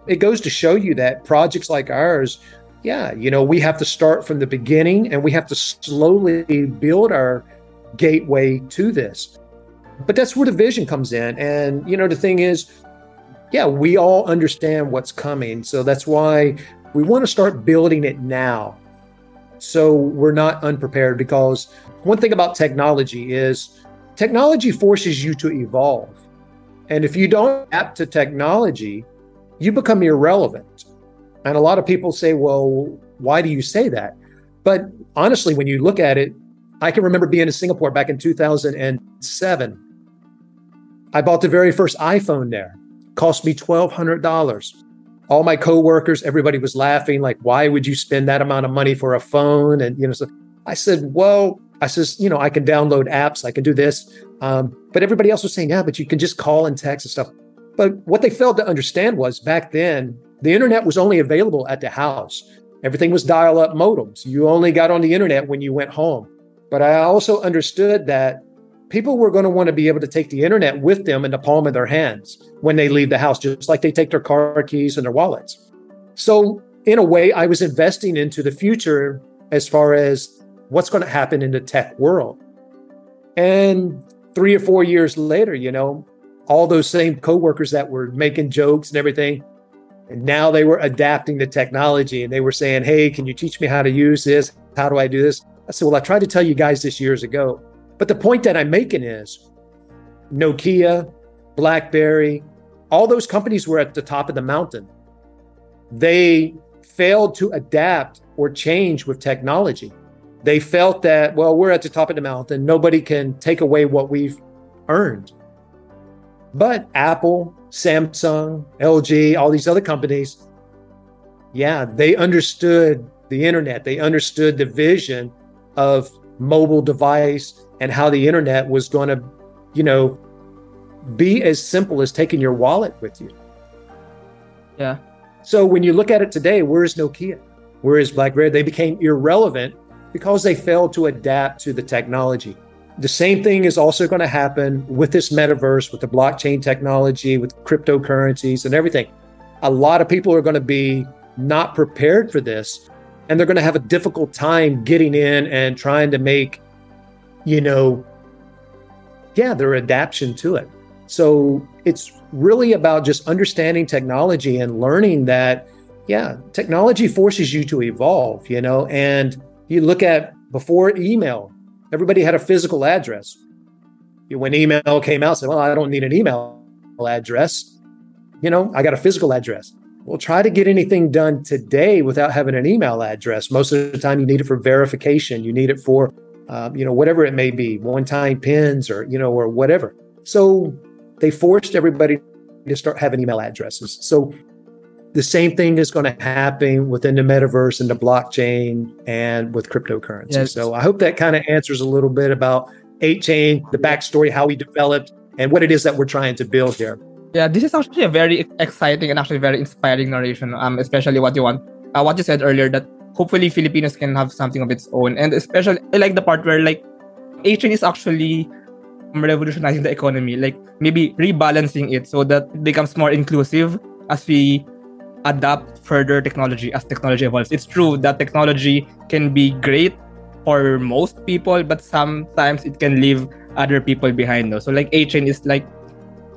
it 0.07 0.17
goes 0.17 0.39
to 0.41 0.49
show 0.49 0.75
you 0.75 0.93
that 0.95 1.23
projects 1.23 1.69
like 1.69 1.89
ours, 1.89 2.39
yeah, 2.83 3.13
you 3.13 3.31
know, 3.31 3.43
we 3.43 3.59
have 3.61 3.77
to 3.79 3.85
start 3.85 4.27
from 4.27 4.37
the 4.37 4.45
beginning 4.45 5.11
and 5.11 5.23
we 5.23 5.31
have 5.31 5.47
to 5.47 5.55
slowly 5.55 6.65
build 6.65 7.11
our 7.11 7.43
gateway 7.97 8.59
to 8.69 8.91
this. 8.91 9.39
But 10.05 10.15
that's 10.15 10.35
where 10.35 10.45
the 10.45 10.51
vision 10.51 10.85
comes 10.85 11.13
in. 11.13 11.37
And, 11.39 11.87
you 11.89 11.97
know, 11.97 12.07
the 12.07 12.15
thing 12.15 12.39
is, 12.39 12.71
yeah, 13.51 13.65
we 13.65 13.97
all 13.97 14.25
understand 14.25 14.91
what's 14.91 15.11
coming. 15.11 15.63
So 15.63 15.83
that's 15.83 16.05
why 16.05 16.57
we 16.93 17.03
want 17.03 17.23
to 17.23 17.27
start 17.27 17.65
building 17.65 18.03
it 18.03 18.19
now 18.19 18.77
so 19.65 19.93
we're 19.93 20.31
not 20.31 20.63
unprepared 20.63 21.17
because 21.17 21.73
one 22.03 22.17
thing 22.17 22.33
about 22.33 22.55
technology 22.55 23.33
is 23.33 23.81
technology 24.15 24.71
forces 24.71 25.23
you 25.23 25.33
to 25.35 25.51
evolve. 25.51 26.09
And 26.89 27.03
if 27.03 27.15
you 27.15 27.27
don't 27.27 27.67
adapt 27.67 27.97
to 27.97 28.05
technology, 28.05 29.05
you 29.59 29.71
become 29.71 30.03
irrelevant. 30.03 30.85
And 31.45 31.57
a 31.57 31.59
lot 31.59 31.79
of 31.79 31.85
people 31.85 32.11
say, 32.11 32.33
well, 32.33 32.99
why 33.17 33.41
do 33.41 33.49
you 33.49 33.61
say 33.61 33.89
that? 33.89 34.15
But 34.63 34.85
honestly, 35.15 35.53
when 35.53 35.67
you 35.67 35.81
look 35.81 35.99
at 35.99 36.17
it, 36.17 36.33
I 36.81 36.91
can 36.91 37.03
remember 37.03 37.27
being 37.27 37.47
in 37.47 37.51
Singapore 37.51 37.91
back 37.91 38.09
in 38.09 38.17
2007. 38.17 39.84
I 41.15 41.23
bought 41.23 41.41
the 41.41 41.47
very 41.47 41.71
first 41.71 41.97
iPhone 41.97 42.51
there. 42.51 42.75
Cost 43.15 43.43
me 43.43 43.55
$1,200 43.55 44.85
all 45.29 45.43
my 45.43 45.55
coworkers, 45.55 46.23
everybody 46.23 46.57
was 46.57 46.75
laughing, 46.75 47.21
like, 47.21 47.37
why 47.41 47.67
would 47.67 47.87
you 47.87 47.95
spend 47.95 48.27
that 48.27 48.41
amount 48.41 48.65
of 48.65 48.71
money 48.71 48.93
for 48.93 49.13
a 49.13 49.19
phone? 49.19 49.81
And, 49.81 49.97
you 49.97 50.07
know, 50.07 50.13
so 50.13 50.27
I 50.65 50.73
said, 50.73 51.13
well, 51.13 51.59
I 51.81 51.87
says, 51.87 52.19
you 52.19 52.29
know, 52.29 52.39
I 52.39 52.49
can 52.49 52.65
download 52.65 53.09
apps, 53.09 53.43
I 53.43 53.51
can 53.51 53.63
do 53.63 53.73
this. 53.73 54.11
Um, 54.41 54.75
but 54.93 55.03
everybody 55.03 55.31
else 55.31 55.43
was 55.43 55.53
saying, 55.53 55.69
yeah, 55.69 55.83
but 55.83 55.99
you 55.99 56.05
can 56.05 56.19
just 56.19 56.37
call 56.37 56.65
and 56.65 56.77
text 56.77 57.05
and 57.05 57.11
stuff. 57.11 57.29
But 57.75 57.95
what 58.07 58.21
they 58.21 58.29
failed 58.29 58.57
to 58.57 58.67
understand 58.67 59.17
was 59.17 59.39
back 59.39 59.71
then, 59.71 60.17
the 60.41 60.53
internet 60.53 60.85
was 60.85 60.97
only 60.97 61.19
available 61.19 61.67
at 61.67 61.81
the 61.81 61.89
house. 61.89 62.43
Everything 62.83 63.11
was 63.11 63.23
dial 63.23 63.57
up 63.57 63.71
modems. 63.71 64.25
You 64.25 64.47
only 64.47 64.71
got 64.71 64.91
on 64.91 65.01
the 65.01 65.13
internet 65.13 65.47
when 65.47 65.61
you 65.61 65.73
went 65.73 65.89
home. 65.89 66.29
But 66.69 66.81
I 66.81 66.99
also 66.99 67.41
understood 67.41 68.05
that 68.07 68.43
people 68.89 69.17
were 69.17 69.31
going 69.31 69.43
to 69.43 69.49
want 69.49 69.67
to 69.67 69.73
be 69.73 69.87
able 69.87 69.99
to 69.99 70.07
take 70.07 70.29
the 70.29 70.43
internet 70.43 70.79
with 70.79 71.05
them 71.05 71.25
in 71.25 71.31
the 71.31 71.37
palm 71.37 71.67
of 71.67 71.73
their 71.73 71.85
hands 71.85 72.37
when 72.61 72.75
they 72.75 72.89
leave 72.89 73.09
the 73.09 73.17
house, 73.17 73.39
just 73.39 73.69
like 73.69 73.81
they 73.81 73.91
take 73.91 74.09
their 74.09 74.19
car 74.19 74.61
keys 74.63 74.97
and 74.97 75.05
their 75.05 75.11
wallets. 75.11 75.71
So, 76.15 76.61
in 76.85 76.99
a 76.99 77.03
way, 77.03 77.31
I 77.31 77.47
was 77.47 77.61
investing 77.61 78.15
into 78.15 78.43
the 78.43 78.51
future 78.51 79.21
as 79.51 79.67
far 79.67 79.93
as 79.93 80.43
what's 80.69 80.89
going 80.89 81.03
to 81.03 81.09
happen 81.09 81.41
in 81.41 81.51
the 81.51 81.59
tech 81.59 81.97
world. 81.97 82.43
And 83.37 84.01
three 84.33 84.55
or 84.55 84.59
four 84.59 84.83
years 84.83 85.17
later, 85.17 85.55
you 85.55 85.71
know, 85.71 86.05
all 86.47 86.67
those 86.67 86.87
same 86.87 87.15
coworkers 87.15 87.71
that 87.71 87.89
were 87.89 88.11
making 88.11 88.51
jokes 88.51 88.89
and 88.89 88.97
everything, 88.97 89.43
and 90.09 90.23
now 90.23 90.51
they 90.51 90.63
were 90.63 90.77
adapting 90.79 91.37
the 91.37 91.47
technology 91.47 92.23
and 92.23 92.31
they 92.31 92.41
were 92.41 92.51
saying, 92.51 92.83
Hey, 92.83 93.09
can 93.09 93.25
you 93.25 93.33
teach 93.33 93.59
me 93.59 93.67
how 93.67 93.81
to 93.81 93.89
use 93.89 94.23
this? 94.23 94.53
How 94.77 94.89
do 94.89 94.97
I 94.97 95.07
do 95.07 95.21
this? 95.21 95.43
I 95.67 95.71
said, 95.71 95.85
Well, 95.85 95.95
I 95.95 95.99
tried 95.99 96.19
to 96.19 96.27
tell 96.27 96.43
you 96.43 96.53
guys 96.53 96.83
this 96.83 96.99
years 96.99 97.23
ago. 97.23 97.61
But 97.97 98.07
the 98.07 98.15
point 98.15 98.43
that 98.43 98.57
I'm 98.57 98.69
making 98.69 99.03
is 99.03 99.51
Nokia, 100.33 101.11
Blackberry, 101.55 102.43
all 102.91 103.07
those 103.07 103.25
companies 103.25 103.67
were 103.67 103.79
at 103.79 103.93
the 103.93 104.01
top 104.01 104.29
of 104.29 104.35
the 104.35 104.41
mountain. 104.41 104.87
They 105.91 106.55
failed 106.83 107.35
to 107.35 107.51
adapt 107.51 108.21
or 108.37 108.49
change 108.49 109.05
with 109.05 109.19
technology. 109.19 109.91
They 110.43 110.59
felt 110.59 111.01
that, 111.01 111.35
well, 111.35 111.55
we're 111.57 111.71
at 111.71 111.81
the 111.81 111.89
top 111.89 112.09
of 112.09 112.15
the 112.15 112.21
mountain. 112.21 112.65
Nobody 112.65 113.01
can 113.01 113.37
take 113.39 113.61
away 113.61 113.85
what 113.85 114.09
we've 114.09 114.39
earned. 114.89 115.31
But 116.53 116.87
Apple, 116.93 117.53
Samsung, 117.69 118.65
LG, 118.79 119.37
all 119.37 119.49
these 119.49 119.67
other 119.67 119.81
companies, 119.81 120.47
yeah, 121.53 121.85
they 121.85 122.15
understood 122.15 123.09
the 123.29 123.43
internet. 123.43 123.83
They 123.83 123.99
understood 123.99 124.57
the 124.57 124.65
vision 124.65 125.31
of 125.75 126.09
mobile 126.39 126.81
device 126.81 127.65
and 127.81 127.91
how 127.91 128.09
the 128.09 128.27
internet 128.27 128.67
was 128.67 128.89
going 128.89 129.09
to, 129.09 129.23
you 129.73 129.83
know, 129.83 130.17
be 131.15 131.43
as 131.43 131.61
simple 131.61 132.01
as 132.01 132.11
taking 132.11 132.41
your 132.41 132.53
wallet 132.53 132.95
with 133.01 133.21
you. 133.21 133.29
Yeah. 134.77 134.97
So 135.43 135.65
when 135.65 135.83
you 135.83 135.93
look 135.93 136.09
at 136.11 136.21
it 136.21 136.31
today, 136.31 136.63
where 136.63 136.83
is 136.83 136.95
Nokia? 136.95 137.39
Where 137.81 137.99
is 137.99 138.11
BlackBerry? 138.11 138.49
They 138.49 138.63
became 138.63 138.97
irrelevant 138.99 139.75
because 140.11 140.41
they 140.43 140.55
failed 140.55 140.93
to 140.93 141.05
adapt 141.05 141.61
to 141.61 141.73
the 141.73 141.83
technology. 141.83 142.57
The 142.97 143.07
same 143.07 143.43
thing 143.43 143.65
is 143.65 143.77
also 143.77 144.07
going 144.07 144.21
to 144.21 144.27
happen 144.27 144.87
with 144.87 145.11
this 145.11 145.29
metaverse, 145.31 145.91
with 145.91 146.01
the 146.01 146.07
blockchain 146.07 146.61
technology, 146.61 147.37
with 147.37 147.55
cryptocurrencies 147.65 148.65
and 148.65 148.73
everything. 148.73 149.07
A 149.61 149.69
lot 149.69 150.01
of 150.01 150.07
people 150.07 150.33
are 150.33 150.41
going 150.41 150.55
to 150.55 150.61
be 150.61 151.05
not 151.37 151.75
prepared 151.75 152.31
for 152.31 152.39
this 152.39 152.89
and 153.29 153.39
they're 153.39 153.47
going 153.47 153.55
to 153.55 153.61
have 153.61 153.75
a 153.75 153.79
difficult 153.79 154.33
time 154.33 154.83
getting 154.83 155.13
in 155.13 155.47
and 155.47 155.77
trying 155.77 156.11
to 156.11 156.17
make 156.17 156.61
you 157.45 157.61
know, 157.61 158.03
yeah, 159.35 159.53
their 159.53 159.75
adaptation 159.75 160.33
to 160.35 160.55
it. 160.55 160.67
So 161.07 161.65
it's 161.85 162.11
really 162.33 162.73
about 162.73 163.05
just 163.05 163.27
understanding 163.27 163.85
technology 163.85 164.59
and 164.59 164.81
learning 164.81 165.25
that, 165.25 165.67
yeah, 166.07 166.37
technology 166.51 167.07
forces 167.07 167.53
you 167.53 167.63
to 167.65 167.83
evolve, 167.83 168.49
you 168.49 168.61
know, 168.61 168.87
and 168.87 169.41
you 169.67 169.81
look 169.81 170.03
at 170.03 170.33
before 170.51 170.95
email, 170.97 171.51
everybody 171.93 172.21
had 172.21 172.35
a 172.35 172.39
physical 172.39 172.83
address. 172.83 173.37
When 174.29 174.55
email 174.55 175.01
came 175.01 175.21
out, 175.21 175.37
said, 175.37 175.49
well, 175.49 175.59
I 175.59 175.75
don't 175.75 175.91
need 175.91 176.03
an 176.03 176.11
email 176.11 176.59
address. 177.05 177.77
You 178.41 178.49
know, 178.49 178.71
I 178.73 178.81
got 178.81 178.93
a 178.93 178.97
physical 178.97 179.33
address. 179.33 179.73
Well, 180.05 180.19
try 180.19 180.43
to 180.43 180.49
get 180.51 180.67
anything 180.67 181.11
done 181.11 181.43
today 181.43 182.03
without 182.03 182.31
having 182.31 182.53
an 182.53 182.65
email 182.65 183.01
address. 183.01 183.49
Most 183.49 183.71
of 183.71 183.91
the 183.91 183.97
time, 183.97 184.19
you 184.19 184.25
need 184.25 184.39
it 184.39 184.45
for 184.45 184.55
verification. 184.55 185.43
You 185.43 185.51
need 185.51 185.69
it 185.69 185.79
for 185.79 186.13
um, 186.47 186.75
you 186.75 186.85
know, 186.85 186.93
whatever 186.93 187.25
it 187.25 187.33
may 187.33 187.51
be, 187.51 187.79
one-time 187.79 188.39
pins 188.39 188.89
or 188.89 189.03
you 189.03 189.17
know, 189.17 189.31
or 189.31 189.49
whatever. 189.49 189.95
So 190.23 190.73
they 191.19 191.31
forced 191.31 191.75
everybody 191.75 192.19
to 192.67 192.75
start 192.75 192.99
having 192.99 193.19
email 193.19 193.41
addresses. 193.41 193.97
So 194.01 194.33
the 195.13 195.23
same 195.23 195.55
thing 195.55 195.77
is 195.77 195.91
going 195.91 196.05
to 196.05 196.23
happen 196.23 196.89
within 196.89 197.15
the 197.15 197.21
metaverse 197.21 197.79
and 197.79 197.89
the 197.89 197.95
blockchain 197.95 198.93
and 199.07 199.55
with 199.55 199.69
cryptocurrency. 199.69 200.33
Yes. 200.33 200.51
So 200.51 200.73
I 200.73 200.81
hope 200.81 200.99
that 200.99 201.17
kind 201.17 201.35
of 201.35 201.43
answers 201.47 201.81
a 201.81 201.87
little 201.87 202.09
bit 202.09 202.31
about 202.31 202.69
8chain, 202.99 203.63
the 203.71 203.77
backstory, 203.77 204.29
how 204.29 204.45
we 204.45 204.55
developed, 204.55 205.11
and 205.39 205.51
what 205.51 205.63
it 205.63 205.71
is 205.71 205.83
that 205.83 205.95
we're 205.95 206.05
trying 206.05 206.35
to 206.35 206.45
build 206.45 206.75
here. 206.75 206.99
Yeah, 207.35 207.49
this 207.49 207.63
is 207.63 207.73
actually 207.73 208.03
a 208.03 208.07
very 208.07 208.47
exciting 208.59 209.09
and 209.11 209.19
actually 209.19 209.39
very 209.39 209.59
inspiring 209.59 210.09
narration. 210.09 210.53
Um, 210.53 210.79
especially 210.79 211.19
what 211.19 211.35
you 211.35 211.43
want, 211.43 211.61
uh, 211.93 212.01
what 212.01 212.17
you 212.17 212.23
said 212.23 212.41
earlier 212.41 212.69
that 212.69 212.87
hopefully 213.13 213.49
Filipinos 213.49 213.97
can 213.97 214.15
have 214.15 214.31
something 214.31 214.61
of 214.61 214.71
its 214.71 214.87
own. 214.93 215.17
And 215.17 215.33
especially, 215.33 215.79
I 215.91 215.97
like 215.97 216.15
the 216.15 216.21
part 216.21 216.45
where 216.45 216.61
like 216.61 216.81
8chain 217.43 217.71
is 217.71 217.83
actually 217.83 218.49
revolutionizing 219.13 219.83
the 219.83 219.91
economy, 219.91 220.37
like 220.37 220.55
maybe 220.79 221.09
rebalancing 221.19 221.91
it 221.91 222.07
so 222.07 222.23
that 222.23 222.47
it 222.53 222.63
becomes 222.63 222.95
more 222.95 223.11
inclusive 223.11 223.79
as 224.09 224.25
we 224.27 224.65
adapt 225.25 225.79
further 225.79 226.21
technology 226.21 226.71
as 226.71 226.85
technology 226.85 227.25
evolves. 227.25 227.51
It's 227.51 227.65
true 227.65 227.97
that 227.97 228.17
technology 228.17 228.87
can 229.09 229.33
be 229.33 229.51
great 229.59 229.93
for 230.45 230.79
most 230.79 231.25
people, 231.25 231.63
but 231.63 231.83
sometimes 231.83 232.63
it 232.63 232.79
can 232.79 233.01
leave 233.01 233.27
other 233.57 233.81
people 233.81 234.13
behind. 234.13 234.53
Though. 234.53 234.59
So 234.59 234.71
like 234.71 234.89
8chain 234.91 235.27
is 235.27 235.45
like 235.45 235.67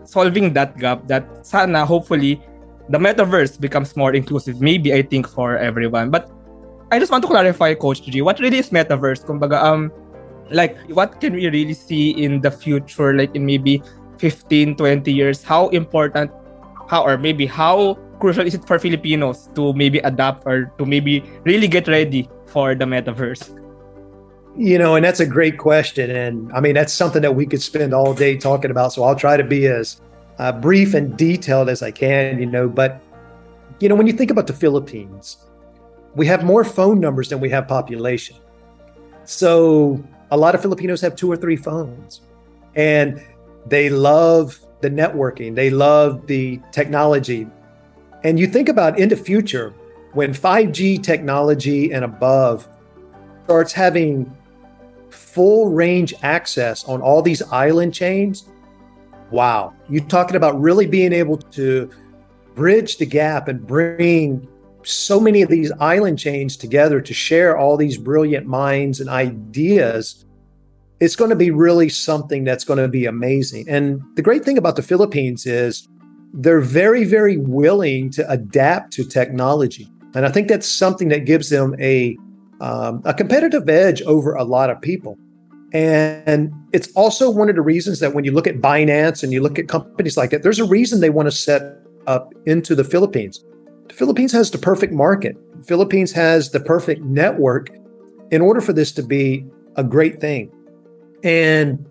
solving 0.08 0.56
that 0.56 0.72
gap 0.80 1.04
that 1.04 1.44
sana 1.44 1.84
hopefully 1.84 2.40
the 2.88 2.96
metaverse 2.96 3.60
becomes 3.60 3.96
more 3.96 4.14
inclusive. 4.14 4.60
Maybe 4.60 4.94
I 4.94 5.02
think 5.02 5.28
for 5.28 5.56
everyone. 5.58 6.08
But 6.08 6.32
I 6.90 6.98
just 6.98 7.12
want 7.12 7.22
to 7.24 7.28
clarify, 7.28 7.74
Coach 7.74 8.02
G, 8.02 8.22
what 8.22 8.40
really 8.40 8.58
is 8.58 8.70
metaverse? 8.70 9.20
Kumbaga, 9.28 9.60
um, 9.60 9.92
like, 10.50 10.80
what 10.88 11.20
can 11.20 11.34
we 11.34 11.48
really 11.48 11.74
see 11.74 12.16
in 12.16 12.40
the 12.40 12.50
future, 12.50 13.12
like 13.12 13.36
in 13.36 13.44
maybe 13.44 13.82
15, 14.16 14.76
20 14.76 15.12
years? 15.12 15.44
How 15.44 15.68
important, 15.68 16.32
how, 16.88 17.04
or 17.04 17.18
maybe 17.18 17.44
how 17.44 18.00
crucial 18.18 18.46
is 18.46 18.54
it 18.54 18.64
for 18.64 18.78
Filipinos 18.78 19.50
to 19.54 19.74
maybe 19.74 19.98
adapt 19.98 20.46
or 20.46 20.72
to 20.78 20.86
maybe 20.86 21.22
really 21.44 21.68
get 21.68 21.86
ready 21.86 22.28
for 22.46 22.74
the 22.74 22.86
metaverse? 22.86 23.52
You 24.56 24.78
know, 24.78 24.96
and 24.96 25.04
that's 25.04 25.20
a 25.20 25.26
great 25.26 25.58
question. 25.58 26.10
And 26.10 26.52
I 26.52 26.60
mean, 26.60 26.74
that's 26.74 26.92
something 26.92 27.22
that 27.22 27.34
we 27.34 27.46
could 27.46 27.62
spend 27.62 27.94
all 27.94 28.12
day 28.12 28.36
talking 28.36 28.70
about. 28.70 28.92
So 28.92 29.04
I'll 29.04 29.14
try 29.14 29.36
to 29.36 29.44
be 29.44 29.66
as 29.66 30.00
uh, 30.38 30.52
brief 30.52 30.94
and 30.94 31.16
detailed 31.16 31.68
as 31.68 31.82
I 31.82 31.90
can, 31.90 32.40
you 32.40 32.46
know. 32.46 32.68
But, 32.68 33.00
you 33.78 33.88
know, 33.88 33.94
when 33.94 34.06
you 34.06 34.12
think 34.12 34.30
about 34.30 34.46
the 34.46 34.52
Philippines, 34.52 35.38
we 36.14 36.26
have 36.26 36.44
more 36.44 36.64
phone 36.64 36.98
numbers 36.98 37.28
than 37.28 37.40
we 37.40 37.50
have 37.50 37.68
population. 37.68 38.36
So 39.24 40.02
a 40.30 40.36
lot 40.36 40.54
of 40.54 40.62
Filipinos 40.62 41.00
have 41.02 41.14
two 41.14 41.30
or 41.30 41.36
three 41.36 41.56
phones 41.56 42.22
and 42.74 43.22
they 43.66 43.90
love 43.90 44.58
the 44.80 44.90
networking, 44.90 45.54
they 45.54 45.70
love 45.70 46.26
the 46.26 46.60
technology. 46.72 47.46
And 48.24 48.38
you 48.38 48.46
think 48.46 48.68
about 48.68 48.98
in 48.98 49.08
the 49.08 49.16
future, 49.16 49.74
when 50.12 50.32
5G 50.32 51.02
technology 51.02 51.92
and 51.92 52.04
above 52.04 52.68
starts 53.44 53.72
having 53.72 54.34
full 55.10 55.68
range 55.68 56.14
access 56.22 56.84
on 56.84 57.00
all 57.00 57.22
these 57.22 57.42
island 57.42 57.94
chains, 57.94 58.48
wow, 59.30 59.74
you're 59.88 60.04
talking 60.04 60.36
about 60.36 60.60
really 60.60 60.86
being 60.86 61.12
able 61.12 61.36
to 61.36 61.90
bridge 62.54 62.98
the 62.98 63.06
gap 63.06 63.48
and 63.48 63.66
bring 63.66 64.46
so 64.82 65.20
many 65.20 65.42
of 65.42 65.48
these 65.48 65.70
island 65.80 66.18
chains 66.18 66.56
together 66.56 67.00
to 67.00 67.12
share 67.12 67.56
all 67.56 67.76
these 67.76 67.98
brilliant 67.98 68.46
minds 68.46 69.00
and 69.00 69.10
ideas. 69.10 70.24
It's 71.00 71.14
going 71.14 71.30
to 71.30 71.36
be 71.36 71.50
really 71.50 71.88
something 71.88 72.44
that's 72.44 72.64
going 72.64 72.78
to 72.78 72.88
be 72.88 73.06
amazing. 73.06 73.68
And 73.68 74.02
the 74.16 74.22
great 74.22 74.44
thing 74.44 74.58
about 74.58 74.76
the 74.76 74.82
Philippines 74.82 75.46
is 75.46 75.86
they're 76.32 76.60
very, 76.60 77.04
very 77.04 77.36
willing 77.36 78.10
to 78.10 78.28
adapt 78.30 78.92
to 78.94 79.04
technology. 79.04 79.88
And 80.14 80.26
I 80.26 80.30
think 80.30 80.48
that's 80.48 80.68
something 80.68 81.08
that 81.08 81.26
gives 81.26 81.50
them 81.50 81.76
a 81.78 82.16
um, 82.60 83.02
a 83.04 83.14
competitive 83.14 83.68
edge 83.68 84.02
over 84.02 84.34
a 84.34 84.44
lot 84.44 84.70
of 84.70 84.80
people. 84.80 85.18
And 85.72 86.52
it's 86.72 86.90
also 86.92 87.30
one 87.30 87.50
of 87.50 87.56
the 87.56 87.62
reasons 87.62 88.00
that 88.00 88.14
when 88.14 88.24
you 88.24 88.32
look 88.32 88.46
at 88.46 88.56
Binance 88.56 89.22
and 89.22 89.32
you 89.32 89.42
look 89.42 89.58
at 89.58 89.68
companies 89.68 90.16
like 90.16 90.30
that, 90.30 90.42
there's 90.42 90.58
a 90.58 90.64
reason 90.64 91.00
they 91.00 91.10
want 91.10 91.26
to 91.26 91.32
set 91.32 91.76
up 92.06 92.32
into 92.46 92.74
the 92.74 92.84
Philippines. 92.84 93.44
The 93.88 93.94
Philippines 93.94 94.32
has 94.32 94.50
the 94.50 94.58
perfect 94.58 94.92
market. 94.92 95.36
The 95.58 95.64
Philippines 95.64 96.12
has 96.12 96.50
the 96.50 96.60
perfect 96.60 97.02
network 97.02 97.68
in 98.30 98.40
order 98.40 98.60
for 98.60 98.72
this 98.72 98.92
to 98.92 99.02
be 99.02 99.44
a 99.76 99.84
great 99.84 100.20
thing. 100.20 100.50
And 101.22 101.86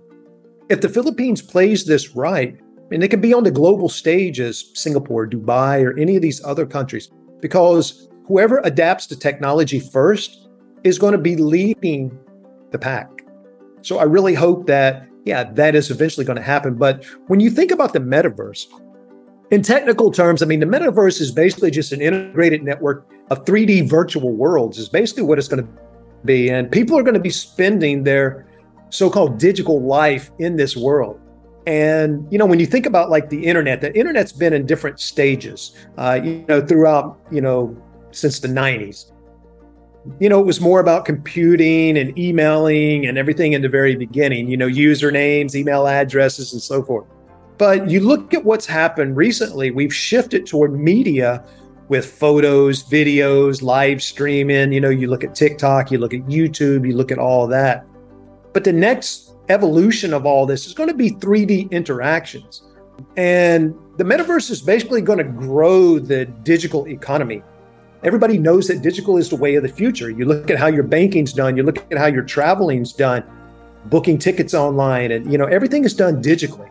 if 0.70 0.82
the 0.82 0.90
Philippines 0.90 1.42
plays 1.42 1.86
this 1.86 2.16
right, 2.16 2.58
and 2.92 3.04
they 3.04 3.08
can 3.08 3.22
be 3.22 3.34
on 3.34 3.44
the 3.44 3.52
global 3.52 3.90
stage 3.90 4.40
as 4.40 4.72
Singapore, 4.74 5.28
Dubai, 5.28 5.84
or 5.84 5.98
any 6.00 6.16
of 6.16 6.22
these 6.22 6.44
other 6.44 6.66
countries, 6.66 7.10
because 7.42 8.10
whoever 8.26 8.60
adapts 8.64 9.08
to 9.08 9.20
technology 9.20 9.80
first 9.80 10.47
is 10.84 11.00
going 11.00 11.14
to 11.14 11.18
be 11.18 11.36
leading 11.36 12.18
the 12.72 12.80
pack. 12.80 13.10
So 13.82 14.00
I 14.00 14.04
really 14.04 14.34
hope 14.34 14.68
that, 14.68 15.08
yeah, 15.26 15.46
that 15.54 15.76
is 15.76 15.92
eventually 15.92 16.26
going 16.26 16.38
to 16.38 16.44
happen. 16.44 16.76
But 16.76 17.06
when 17.28 17.40
you 17.40 17.50
think 17.50 17.72
about 17.72 17.94
the 17.94 18.00
metaverse, 18.00 18.66
in 19.50 19.62
technical 19.62 20.12
terms, 20.12 20.42
I 20.42 20.46
mean, 20.46 20.60
the 20.60 20.66
metaverse 20.66 21.22
is 21.22 21.32
basically 21.32 21.72
just 21.72 21.94
an 21.94 22.02
integrated 22.02 22.64
network 22.64 23.08
of 23.30 23.46
3D 23.46 23.90
virtual 23.90 24.34
worlds, 24.34 24.78
is 24.78 24.90
basically 24.90 25.24
what 25.24 25.38
it's 25.38 25.48
going 25.48 25.64
to 25.64 25.70
be. 26.26 26.50
And 26.50 26.70
people 26.70 26.98
are 26.98 27.04
going 27.04 27.14
to 27.14 27.20
be 27.20 27.30
spending 27.30 28.04
their 28.04 28.46
so 28.90 29.10
called 29.10 29.38
digital 29.38 29.82
life 29.82 30.32
in 30.40 30.58
this 30.58 30.76
world. 30.76 31.20
And, 31.66 32.26
you 32.32 32.38
know, 32.38 32.46
when 32.46 32.60
you 32.60 32.66
think 32.66 32.86
about 32.86 33.10
like 33.10 33.30
the 33.30 33.46
internet, 33.46 33.82
the 33.82 33.94
internet's 33.98 34.32
been 34.32 34.54
in 34.54 34.66
different 34.66 35.00
stages, 35.00 35.76
uh, 35.98 36.20
you 36.24 36.46
know, 36.48 36.66
throughout, 36.66 37.20
you 37.30 37.42
know, 37.42 37.76
since 38.12 38.40
the 38.40 38.48
90s 38.48 39.12
you 40.20 40.30
know, 40.30 40.40
it 40.40 40.46
was 40.46 40.62
more 40.62 40.80
about 40.80 41.06
computing 41.06 41.98
and 41.98 42.18
emailing 42.18 43.06
and 43.06 43.18
everything 43.18 43.54
in 43.54 43.62
the 43.62 43.70
very 43.70 43.96
beginning, 43.96 44.50
you 44.50 44.58
know, 44.58 44.68
usernames, 44.68 45.56
email 45.56 45.88
addresses, 45.88 46.54
and 46.54 46.62
so 46.62 46.84
forth. 46.84 47.06
But 47.58 47.90
you 47.90 48.00
look 48.00 48.34
at 48.34 48.44
what's 48.44 48.66
happened 48.66 49.18
recently, 49.18 49.72
we've 49.72 49.94
shifted 49.94 50.46
toward 50.46 50.74
media 50.74 51.44
with 51.90 52.06
photos, 52.06 52.84
videos, 52.84 53.62
live 53.62 54.04
streaming. 54.04 54.72
You 54.72 54.82
know, 54.82 54.90
you 54.90 55.08
look 55.08 55.24
at 55.24 55.34
TikTok, 55.34 55.92
you 55.92 55.98
look 55.98 56.14
at 56.14 56.22
YouTube, 56.22 56.88
you 56.88 56.96
look 56.96 57.12
at 57.12 57.18
all 57.18 57.48
that. 57.48 57.86
But 58.54 58.64
the 58.64 58.74
next 58.74 59.36
evolution 59.50 60.14
of 60.14 60.26
all 60.26 60.46
this 60.46 60.68
is 60.68 60.74
going 60.74 60.90
to 60.90 60.96
be 60.96 61.12
3D 61.12 61.72
interactions. 61.72 62.64
And 63.16 63.74
the 63.98 64.04
metaverse 64.04 64.50
is 64.52 64.62
basically 64.62 65.02
going 65.02 65.20
to 65.20 65.24
grow 65.24 66.00
the 66.00 66.26
digital 66.26 66.88
economy. 66.88 67.44
Everybody 68.08 68.38
knows 68.38 68.70
that 68.70 68.82
digital 68.82 69.18
is 69.18 69.28
the 69.28 69.36
way 69.36 69.56
of 69.56 69.64
the 69.64 69.70
future. 69.70 70.10
You 70.10 70.24
look 70.24 70.50
at 70.50 70.58
how 70.58 70.68
your 70.68 70.84
banking's 70.84 71.34
done, 71.34 71.58
you 71.58 71.64
look 71.64 71.86
at 71.92 71.98
how 71.98 72.06
your 72.06 72.24
traveling's 72.24 72.94
done, 72.94 73.22
booking 73.88 74.18
tickets 74.18 74.54
online, 74.54 75.12
and 75.12 75.30
you 75.30 75.38
know, 75.38 75.44
everything 75.44 75.84
is 75.84 75.94
done 75.94 76.24
digitally. 76.24 76.70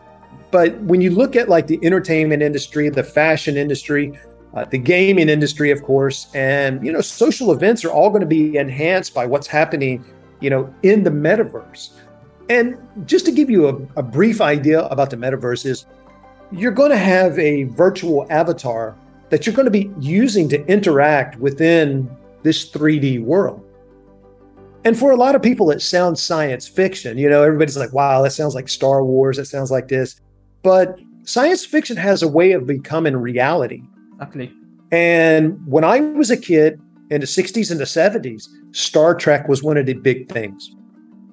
But 0.49 0.75
when 0.79 0.99
you 0.99 1.11
look 1.11 1.35
at 1.35 1.47
like 1.47 1.67
the 1.67 1.79
entertainment 1.83 2.41
industry, 2.41 2.89
the 2.89 3.03
fashion 3.03 3.55
industry, 3.55 4.19
uh, 4.55 4.65
the 4.65 4.79
gaming 4.79 5.29
industry, 5.29 5.69
of 5.69 5.83
course, 5.83 6.33
and 6.33 6.83
you 6.83 6.91
know, 6.91 7.01
social 7.01 7.51
events 7.51 7.85
are 7.85 7.91
all 7.91 8.09
going 8.09 8.21
to 8.21 8.25
be 8.25 8.57
enhanced 8.57 9.13
by 9.13 9.27
what's 9.27 9.45
happening, 9.45 10.03
you 10.39 10.49
know, 10.49 10.73
in 10.81 11.03
the 11.03 11.11
metaverse. 11.11 11.91
And 12.49 12.79
just 13.05 13.27
to 13.27 13.31
give 13.31 13.51
you 13.51 13.67
a, 13.67 13.99
a 13.99 14.01
brief 14.01 14.41
idea 14.41 14.85
about 14.87 15.11
the 15.11 15.17
metaverse 15.17 15.67
is 15.67 15.85
you're 16.51 16.71
going 16.71 16.89
to 16.89 16.97
have 16.97 17.37
a 17.37 17.65
virtual 17.65 18.25
avatar 18.31 18.95
that 19.29 19.45
you're 19.45 19.55
going 19.55 19.65
to 19.65 19.71
be 19.71 19.91
using 19.99 20.47
to 20.49 20.65
interact 20.67 21.37
within 21.37 22.09
this 22.43 22.69
3D 22.71 23.21
world. 23.23 23.63
And 24.83 24.97
for 24.97 25.11
a 25.11 25.17
lot 25.17 25.35
of 25.35 25.41
people, 25.41 25.69
it 25.71 25.81
sounds 25.81 26.21
science 26.21 26.67
fiction. 26.67 27.17
You 27.17 27.29
know, 27.29 27.43
everybody's 27.43 27.77
like, 27.77 27.91
wow, 27.91 28.21
that 28.21 28.31
sounds 28.31 28.55
like 28.55 28.69
Star 28.69 29.03
Wars. 29.03 29.37
That 29.37 29.45
sounds 29.45 29.69
like 29.69 29.89
this. 29.89 30.21
But 30.63 30.97
science 31.23 31.65
fiction 31.65 31.97
has 31.97 32.23
a 32.23 32.27
way 32.27 32.53
of 32.53 32.65
becoming 32.65 33.17
reality. 33.17 33.81
Exactly. 34.13 34.53
And 34.91 35.59
when 35.67 35.83
I 35.83 35.99
was 35.99 36.31
a 36.31 36.37
kid 36.37 36.79
in 37.09 37.19
the 37.19 37.27
60s 37.27 37.69
and 37.69 37.79
the 37.79 37.83
70s, 37.83 38.47
Star 38.71 39.13
Trek 39.13 39.49
was 39.49 39.61
one 39.61 39.75
of 39.75 39.85
the 39.85 39.93
big 39.93 40.31
things. 40.31 40.73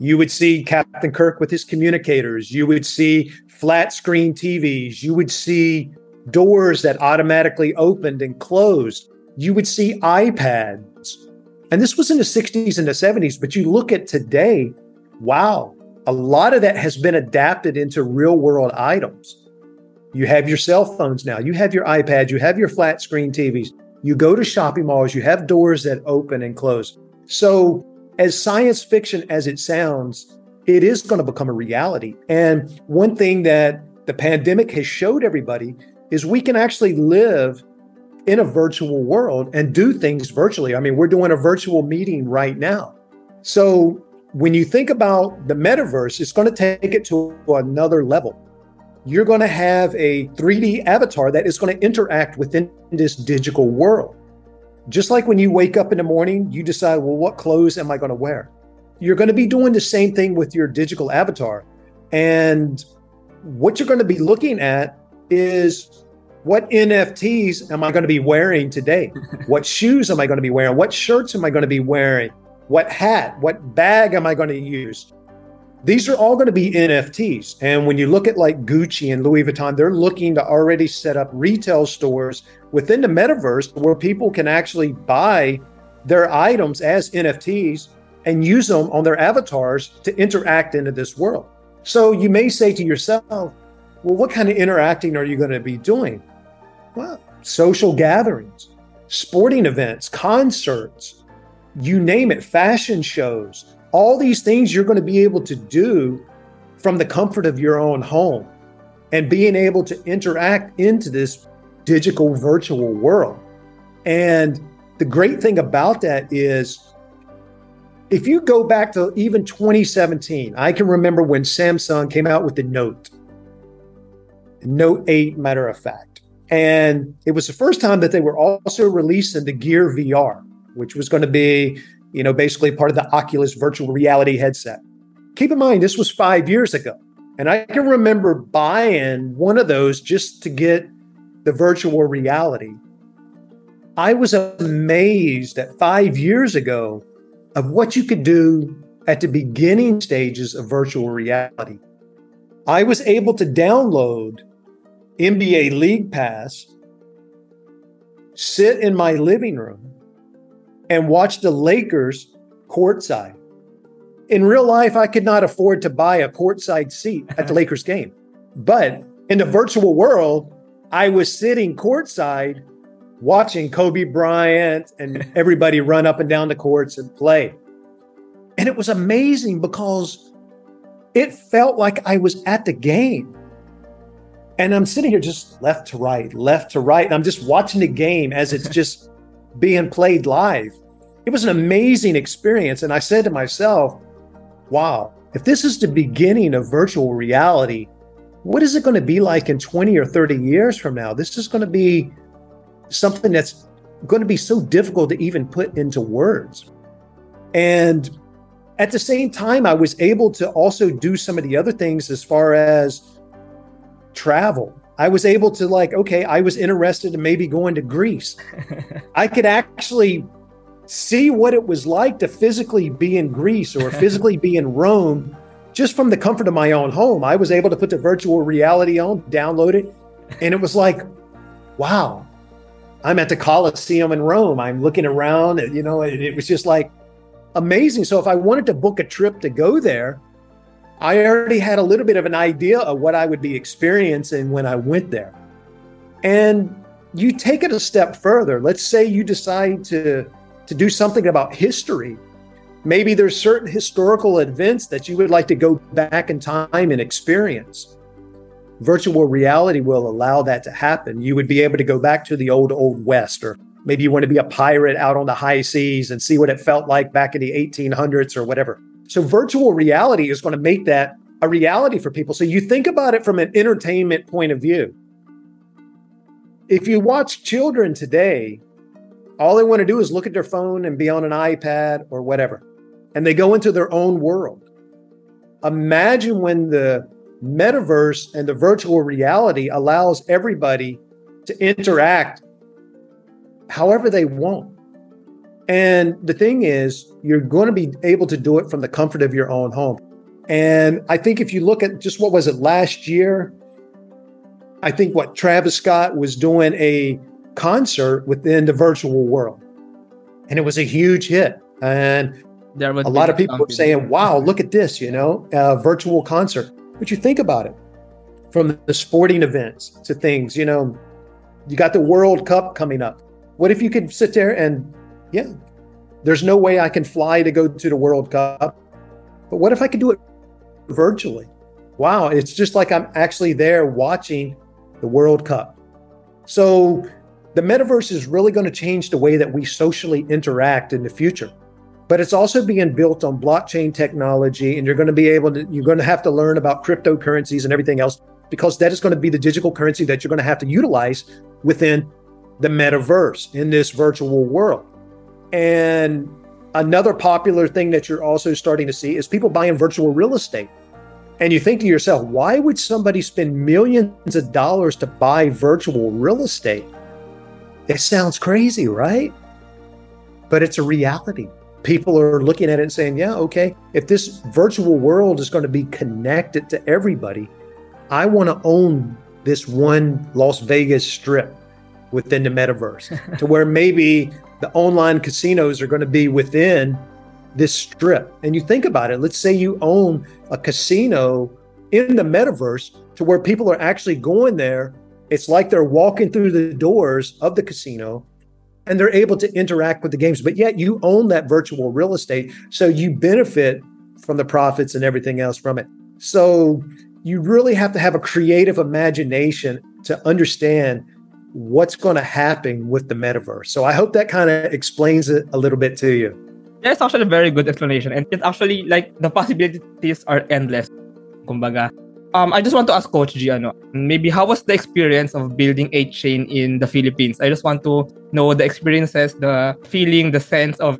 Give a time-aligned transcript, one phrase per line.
[0.00, 2.50] You would see Captain Kirk with his communicators.
[2.50, 5.02] You would see flat screen TVs.
[5.02, 5.94] You would see
[6.30, 9.10] doors that automatically opened and closed.
[9.36, 11.16] You would see iPads.
[11.70, 14.72] And this was in the 60s and the 70s, but you look at today,
[15.20, 15.74] wow,
[16.06, 19.40] a lot of that has been adapted into real world items.
[20.12, 23.32] You have your cell phones now, you have your iPads, you have your flat screen
[23.32, 23.70] TVs.
[24.02, 26.98] You go to shopping malls, you have doors that open and close.
[27.26, 27.84] So,
[28.18, 32.14] as science fiction as it sounds, it is going to become a reality.
[32.28, 35.74] And one thing that the pandemic has showed everybody
[36.14, 37.64] is we can actually live
[38.26, 40.76] in a virtual world and do things virtually.
[40.76, 42.94] I mean, we're doing a virtual meeting right now.
[43.42, 44.00] So
[44.32, 48.38] when you think about the metaverse, it's going to take it to another level.
[49.04, 53.68] You're going to have a 3D avatar that is going to interact within this digital
[53.68, 54.14] world.
[54.88, 57.90] Just like when you wake up in the morning, you decide, well, what clothes am
[57.90, 58.50] I going to wear?
[59.00, 61.64] You're going to be doing the same thing with your digital avatar.
[62.12, 62.84] And
[63.42, 64.96] what you're going to be looking at
[65.30, 66.03] is
[66.44, 69.12] what NFTs am I going to be wearing today?
[69.46, 70.76] what shoes am I going to be wearing?
[70.76, 72.30] What shirts am I going to be wearing?
[72.68, 73.38] What hat?
[73.40, 75.12] What bag am I going to use?
[75.84, 77.56] These are all going to be NFTs.
[77.62, 81.16] And when you look at like Gucci and Louis Vuitton, they're looking to already set
[81.16, 85.60] up retail stores within the metaverse where people can actually buy
[86.04, 87.88] their items as NFTs
[88.26, 91.46] and use them on their avatars to interact into this world.
[91.82, 93.54] So you may say to yourself, well,
[94.02, 96.22] what kind of interacting are you going to be doing?
[96.94, 98.70] Well, social gatherings,
[99.08, 101.22] sporting events, concerts,
[101.80, 103.64] you name it, fashion shows.
[103.92, 106.24] All these things you're going to be able to do
[106.78, 108.46] from the comfort of your own home
[109.12, 111.46] and being able to interact into this
[111.84, 113.38] digital virtual world.
[114.06, 114.60] And
[114.98, 116.94] the great thing about that is
[118.10, 122.54] if you go back to even 2017, I can remember when Samsung came out with
[122.54, 123.10] the Note,
[124.62, 126.13] Note 8, matter of fact.
[126.50, 130.42] And it was the first time that they were also releasing the Gear VR,
[130.74, 131.80] which was going to be,
[132.12, 134.80] you know, basically part of the Oculus virtual reality headset.
[135.36, 136.98] Keep in mind, this was five years ago.
[137.38, 140.86] And I can remember buying one of those just to get
[141.44, 142.72] the virtual reality.
[143.96, 147.04] I was amazed at five years ago
[147.56, 148.76] of what you could do
[149.06, 151.78] at the beginning stages of virtual reality.
[152.66, 154.40] I was able to download
[155.18, 156.66] NBA League Pass,
[158.34, 159.92] sit in my living room,
[160.90, 162.34] and watch the Lakers
[162.68, 163.36] courtside.
[164.28, 167.82] In real life, I could not afford to buy a courtside seat at the Lakers
[167.82, 168.12] game.
[168.56, 170.52] But in the virtual world,
[170.90, 172.64] I was sitting courtside
[173.20, 177.54] watching Kobe Bryant and everybody run up and down the courts and play.
[178.58, 180.32] And it was amazing because
[181.14, 183.36] it felt like I was at the game.
[184.58, 187.04] And I'm sitting here just left to right, left to right.
[187.04, 189.10] And I'm just watching the game as it's just
[189.58, 190.72] being played live.
[191.26, 192.82] It was an amazing experience.
[192.82, 194.00] And I said to myself,
[194.70, 197.88] wow, if this is the beginning of virtual reality,
[198.42, 201.14] what is it going to be like in 20 or 30 years from now?
[201.14, 202.12] This is going to be
[202.90, 203.66] something that's
[204.06, 206.70] going to be so difficult to even put into words.
[207.54, 208.18] And
[208.78, 212.10] at the same time, I was able to also do some of the other things
[212.10, 213.13] as far as
[214.14, 214.78] travel.
[214.96, 218.36] I was able to, like, okay, I was interested in maybe going to Greece.
[219.14, 220.24] I could actually
[220.86, 225.36] see what it was like to physically be in Greece or physically be in Rome
[225.72, 227.24] just from the comfort of my own home.
[227.24, 229.92] I was able to put the virtual reality on, download it,
[230.40, 231.00] and it was like,
[231.76, 232.26] wow,
[233.02, 234.60] I'm at the Colosseum in Rome.
[234.60, 236.92] I'm looking around, and, you know, it, it was just like
[237.56, 238.04] amazing.
[238.04, 240.20] So if I wanted to book a trip to go there,
[241.04, 244.50] I already had a little bit of an idea of what I would be experiencing
[244.50, 245.34] when I went there.
[246.22, 246.74] And
[247.12, 248.58] you take it a step further.
[248.58, 250.24] Let's say you decide to
[250.66, 252.16] to do something about history.
[252.84, 257.02] Maybe there's certain historical events that you would like to go back in time and
[257.02, 257.98] experience
[258.80, 261.20] virtual reality will allow that to happen.
[261.20, 264.10] You would be able to go back to the old, old West, or maybe you
[264.10, 266.88] want to be a pirate out on the high seas and see what it felt
[266.88, 268.80] like back in the 1800s or whatever.
[269.08, 272.34] So, virtual reality is going to make that a reality for people.
[272.34, 274.94] So, you think about it from an entertainment point of view.
[276.68, 278.60] If you watch children today,
[279.38, 282.06] all they want to do is look at their phone and be on an iPad
[282.10, 282.62] or whatever,
[283.14, 284.70] and they go into their own world.
[285.62, 287.08] Imagine when the
[287.42, 290.98] metaverse and the virtual reality allows everybody
[291.46, 292.42] to interact
[293.68, 294.73] however they want.
[295.68, 299.22] And the thing is, you're going to be able to do it from the comfort
[299.22, 299.98] of your own home.
[300.48, 303.54] And I think if you look at just what was it last year,
[304.82, 307.18] I think what Travis Scott was doing a
[307.54, 309.62] concert within the virtual world.
[310.50, 311.58] And it was a huge hit.
[311.80, 312.44] And
[312.76, 316.22] there a lot of people were saying, wow, look at this, you know, a virtual
[316.22, 316.70] concert.
[316.98, 317.74] But you think about it
[318.50, 320.98] from the sporting events to things, you know,
[321.68, 323.22] you got the World Cup coming up.
[323.56, 324.92] What if you could sit there and,
[325.34, 325.52] yeah,
[326.22, 328.80] there's no way I can fly to go to the World Cup,
[329.50, 330.20] but what if I could do it
[330.88, 331.48] virtually?
[331.98, 334.56] Wow, it's just like I'm actually there watching
[335.00, 335.78] the World Cup.
[336.46, 337.08] So
[337.54, 341.10] the metaverse is really going to change the way that we socially interact in the
[341.10, 341.52] future
[342.08, 345.66] but it's also being built on blockchain technology and you're going to be able to
[345.70, 348.20] you're going to have to learn about cryptocurrencies and everything else
[348.50, 350.66] because that is going to be the digital currency that you're going to have to
[350.66, 352.10] utilize within
[352.60, 354.86] the metaverse in this virtual world
[355.54, 356.28] and
[356.74, 360.68] another popular thing that you're also starting to see is people buying virtual real estate.
[361.38, 366.10] And you think to yourself why would somebody spend millions of dollars to buy virtual
[366.10, 366.84] real estate?
[367.86, 369.32] It sounds crazy right?
[370.50, 371.48] But it's a reality.
[371.84, 375.62] People are looking at it and saying, yeah, okay, if this virtual world is going
[375.62, 377.48] to be connected to everybody,
[378.10, 381.54] I want to own this one Las Vegas strip
[382.10, 386.98] within the metaverse to where maybe the online casinos are going to be within
[387.54, 388.34] this strip.
[388.42, 391.50] And you think about it, let's say you own a casino
[391.92, 394.94] in the metaverse to where people are actually going there.
[395.30, 398.26] It's like they're walking through the doors of the casino
[398.86, 402.14] and they're able to interact with the games, but yet you own that virtual real
[402.14, 402.52] estate.
[402.70, 403.80] So you benefit
[404.20, 405.86] from the profits and everything else from it.
[406.18, 406.82] So
[407.22, 411.04] you really have to have a creative imagination to understand
[411.54, 413.68] what's going to happen with the metaverse.
[413.68, 416.34] So I hope that kind of explains it a little bit to you.
[416.82, 418.12] It's actually a very good explanation.
[418.12, 420.90] And it's actually like the possibilities are endless.
[421.46, 421.90] Kumbaga.
[422.34, 423.48] Um, I just want to ask Coach G,
[423.92, 427.40] maybe how was the experience of building a chain in the Philippines?
[427.40, 430.98] I just want to know the experiences, the feeling, the sense of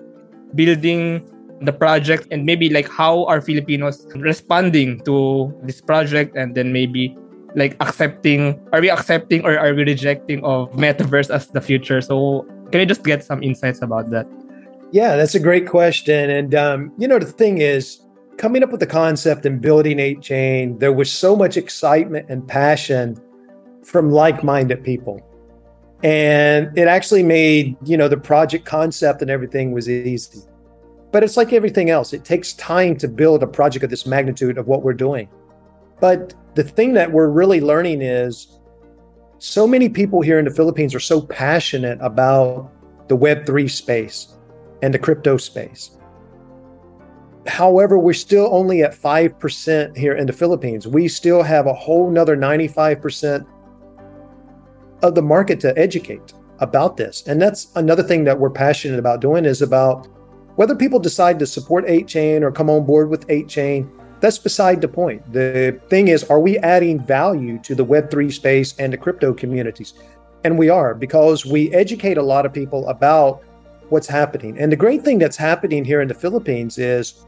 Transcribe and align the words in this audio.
building 0.54 1.28
the 1.62 1.72
project 1.72 2.28
and 2.30 2.46
maybe 2.46 2.68
like 2.68 2.88
how 2.88 3.24
are 3.24 3.40
Filipinos 3.40 4.06
responding 4.14 5.00
to 5.00 5.52
this 5.64 5.80
project 5.80 6.36
and 6.36 6.54
then 6.54 6.72
maybe 6.72 7.16
like 7.54 7.76
accepting 7.80 8.60
are 8.72 8.80
we 8.80 8.90
accepting 8.90 9.44
or 9.44 9.58
are 9.58 9.74
we 9.74 9.84
rejecting 9.84 10.44
of 10.44 10.70
metaverse 10.72 11.30
as 11.30 11.48
the 11.48 11.60
future? 11.60 12.00
So 12.00 12.46
can 12.70 12.80
you 12.80 12.86
just 12.86 13.04
get 13.04 13.24
some 13.24 13.42
insights 13.42 13.82
about 13.82 14.10
that? 14.10 14.26
Yeah 14.92 15.16
that's 15.16 15.34
a 15.34 15.40
great 15.40 15.68
question. 15.68 16.30
And 16.30 16.54
um, 16.54 16.92
you 16.98 17.08
know 17.08 17.18
the 17.18 17.26
thing 17.26 17.58
is 17.58 18.00
coming 18.36 18.62
up 18.62 18.70
with 18.70 18.80
the 18.80 18.86
concept 18.86 19.46
and 19.46 19.60
building 19.60 19.98
8chain 19.98 20.80
there 20.80 20.92
was 20.92 21.10
so 21.10 21.36
much 21.36 21.56
excitement 21.56 22.28
and 22.28 22.46
passion 22.46 23.16
from 23.84 24.10
like-minded 24.10 24.82
people. 24.82 25.20
And 26.02 26.76
it 26.76 26.88
actually 26.88 27.22
made 27.22 27.76
you 27.84 27.96
know 27.96 28.08
the 28.08 28.16
project 28.16 28.64
concept 28.64 29.22
and 29.22 29.30
everything 29.30 29.72
was 29.72 29.88
easy. 29.88 30.40
But 31.12 31.22
it's 31.22 31.36
like 31.36 31.52
everything 31.52 31.90
else. 31.90 32.12
It 32.12 32.24
takes 32.24 32.54
time 32.54 32.96
to 32.96 33.06
build 33.06 33.44
a 33.44 33.46
project 33.46 33.84
of 33.84 33.90
this 33.90 34.04
magnitude 34.04 34.58
of 34.58 34.66
what 34.66 34.82
we're 34.82 34.94
doing 34.94 35.28
but 36.00 36.34
the 36.54 36.64
thing 36.64 36.92
that 36.94 37.10
we're 37.10 37.28
really 37.28 37.60
learning 37.60 38.02
is 38.02 38.58
so 39.38 39.66
many 39.66 39.88
people 39.88 40.22
here 40.22 40.38
in 40.38 40.44
the 40.44 40.50
Philippines 40.50 40.94
are 40.94 41.00
so 41.00 41.20
passionate 41.20 41.98
about 42.00 42.70
the 43.08 43.16
Web3 43.16 43.70
space 43.70 44.36
and 44.82 44.94
the 44.94 44.98
crypto 44.98 45.36
space. 45.36 45.98
However, 47.46 47.98
we're 47.98 48.14
still 48.14 48.48
only 48.52 48.82
at 48.82 48.94
5% 48.94 49.96
here 49.96 50.14
in 50.14 50.26
the 50.26 50.32
Philippines. 50.32 50.86
We 50.86 51.08
still 51.08 51.42
have 51.42 51.66
a 51.66 51.74
whole 51.74 52.10
nother 52.10 52.36
95% 52.36 53.46
of 55.02 55.14
the 55.14 55.22
market 55.22 55.60
to 55.60 55.78
educate 55.78 56.32
about 56.60 56.96
this. 56.96 57.26
And 57.26 57.40
that's 57.42 57.68
another 57.76 58.02
thing 58.02 58.24
that 58.24 58.38
we're 58.38 58.50
passionate 58.50 58.98
about 58.98 59.20
doing 59.20 59.44
is 59.44 59.60
about 59.60 60.06
whether 60.56 60.74
people 60.74 60.98
decide 60.98 61.38
to 61.40 61.46
support 61.46 61.84
8chain 61.86 62.42
or 62.42 62.50
come 62.50 62.70
on 62.70 62.86
board 62.86 63.10
with 63.10 63.26
8chain 63.26 63.90
that's 64.24 64.38
beside 64.38 64.80
the 64.80 64.88
point. 64.88 65.20
The 65.34 65.78
thing 65.90 66.08
is, 66.08 66.24
are 66.24 66.40
we 66.40 66.56
adding 66.58 66.98
value 66.98 67.58
to 67.58 67.74
the 67.74 67.84
Web3 67.84 68.32
space 68.32 68.74
and 68.78 68.90
the 68.90 68.96
crypto 68.96 69.34
communities? 69.34 69.92
And 70.44 70.56
we 70.56 70.70
are 70.70 70.94
because 70.94 71.44
we 71.44 71.70
educate 71.74 72.16
a 72.16 72.22
lot 72.22 72.46
of 72.46 72.52
people 72.52 72.88
about 72.88 73.42
what's 73.90 74.06
happening. 74.06 74.58
And 74.58 74.72
the 74.72 74.76
great 74.76 75.02
thing 75.02 75.18
that's 75.18 75.36
happening 75.36 75.84
here 75.84 76.00
in 76.00 76.08
the 76.08 76.14
Philippines 76.14 76.78
is 76.78 77.26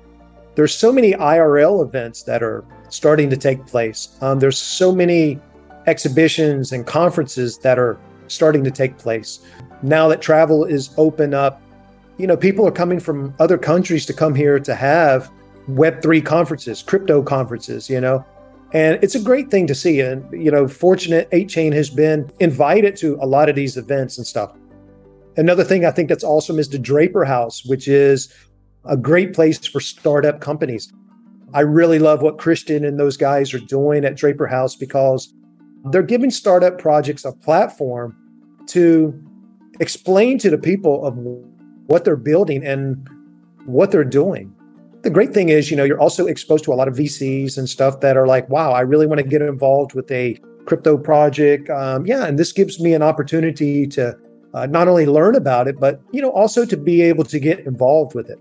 there's 0.55 0.75
so 0.75 0.91
many 0.91 1.13
IRL 1.13 1.85
events 1.85 2.23
that 2.23 2.43
are 2.43 2.65
starting 2.89 3.29
to 3.29 3.37
take 3.37 3.67
place. 3.67 4.17
Um, 4.23 4.39
there's 4.39 4.59
so 4.59 4.91
many 4.91 5.39
exhibitions 5.87 6.73
and 6.73 6.87
conferences 6.87 7.59
that 7.59 7.79
are 7.79 7.99
starting 8.29 8.65
to 8.65 8.71
take 8.71 8.97
place. 8.97 9.41
Now 9.83 10.09
that 10.09 10.23
travel 10.23 10.65
is 10.65 10.95
open 10.97 11.35
up, 11.35 11.61
you 12.17 12.27
know, 12.27 12.39
people 12.39 12.67
are 12.67 12.73
coming 12.73 13.01
from 13.01 13.35
other 13.39 13.59
countries 13.59 14.07
to 14.07 14.15
come 14.15 14.35
here 14.35 14.59
to 14.59 14.75
have 14.75 15.31
Web3 15.71 16.25
conferences, 16.25 16.83
crypto 16.83 17.23
conferences, 17.23 17.91
you 17.91 18.01
know. 18.01 18.25
And 18.73 19.03
it's 19.03 19.15
a 19.15 19.21
great 19.21 19.51
thing 19.51 19.67
to 19.69 19.75
see. 19.75 20.01
And, 20.01 20.31
you 20.33 20.51
know, 20.51 20.69
fortunate 20.69 21.31
8chain 21.31 21.73
has 21.73 21.89
been 21.89 22.31
invited 22.41 22.97
to 22.97 23.17
a 23.21 23.27
lot 23.27 23.49
of 23.49 23.57
these 23.57 23.77
events 23.77 24.19
and 24.19 24.27
stuff. 24.27 24.53
Another 25.37 25.65
thing 25.65 25.85
I 25.85 25.91
think 25.91 26.09
that's 26.09 26.25
awesome 26.25 26.59
is 26.59 26.69
the 26.69 26.79
Draper 26.79 27.25
House, 27.25 27.65
which 27.65 27.89
is 27.89 28.33
a 28.85 28.97
great 28.97 29.35
place 29.35 29.65
for 29.67 29.81
startup 29.81 30.41
companies. 30.41 30.93
I 31.55 31.61
really 31.61 31.99
love 31.99 32.23
what 32.23 32.39
Christian 32.39 32.85
and 32.85 32.99
those 32.99 33.17
guys 33.17 33.55
are 33.55 33.61
doing 33.61 34.05
at 34.05 34.17
Draper 34.17 34.47
House 34.47 34.75
because 34.77 35.33
they're 35.91 36.03
giving 36.03 36.31
startup 36.31 36.79
projects 36.79 37.25
a 37.25 37.33
platform 37.33 38.17
to 38.69 39.15
explain 39.79 40.39
to 40.39 40.51
the 40.51 40.59
people 40.59 41.05
of 41.05 41.15
what 41.87 42.05
they're 42.05 42.17
building 42.17 42.65
and 42.67 43.09
what 43.67 43.91
they're 43.91 44.05
doing 44.05 44.56
the 45.07 45.11
great 45.11 45.33
thing 45.33 45.51
is, 45.51 45.71
you 45.71 45.77
know, 45.77 45.85
you're 45.85 46.01
also 46.01 46.27
exposed 46.27 46.65
to 46.65 46.73
a 46.73 46.75
lot 46.75 46.89
of 46.89 46.95
VCs 46.95 47.57
and 47.57 47.69
stuff 47.69 48.01
that 48.01 48.17
are 48.17 48.27
like, 48.27 48.49
wow, 48.51 48.73
I 48.73 48.81
really 48.81 49.07
want 49.07 49.21
to 49.21 49.27
get 49.27 49.41
involved 49.41 49.95
with 49.95 50.11
a 50.11 50.37
crypto 50.65 50.99
project. 50.99 51.71
Um, 51.71 52.05
yeah, 52.07 52.27
and 52.27 52.37
this 52.37 52.51
gives 52.51 52.81
me 52.81 52.93
an 52.93 53.03
opportunity 53.03 53.87
to 53.87 54.17
uh, 54.53 54.67
not 54.67 54.89
only 54.89 55.07
learn 55.07 55.37
about 55.37 55.69
it, 55.69 55.79
but 55.79 56.01
you 56.11 56.21
know, 56.21 56.31
also 56.31 56.65
to 56.65 56.77
be 56.77 57.03
able 57.03 57.23
to 57.23 57.39
get 57.39 57.61
involved 57.61 58.17
with 58.17 58.29
it. 58.29 58.41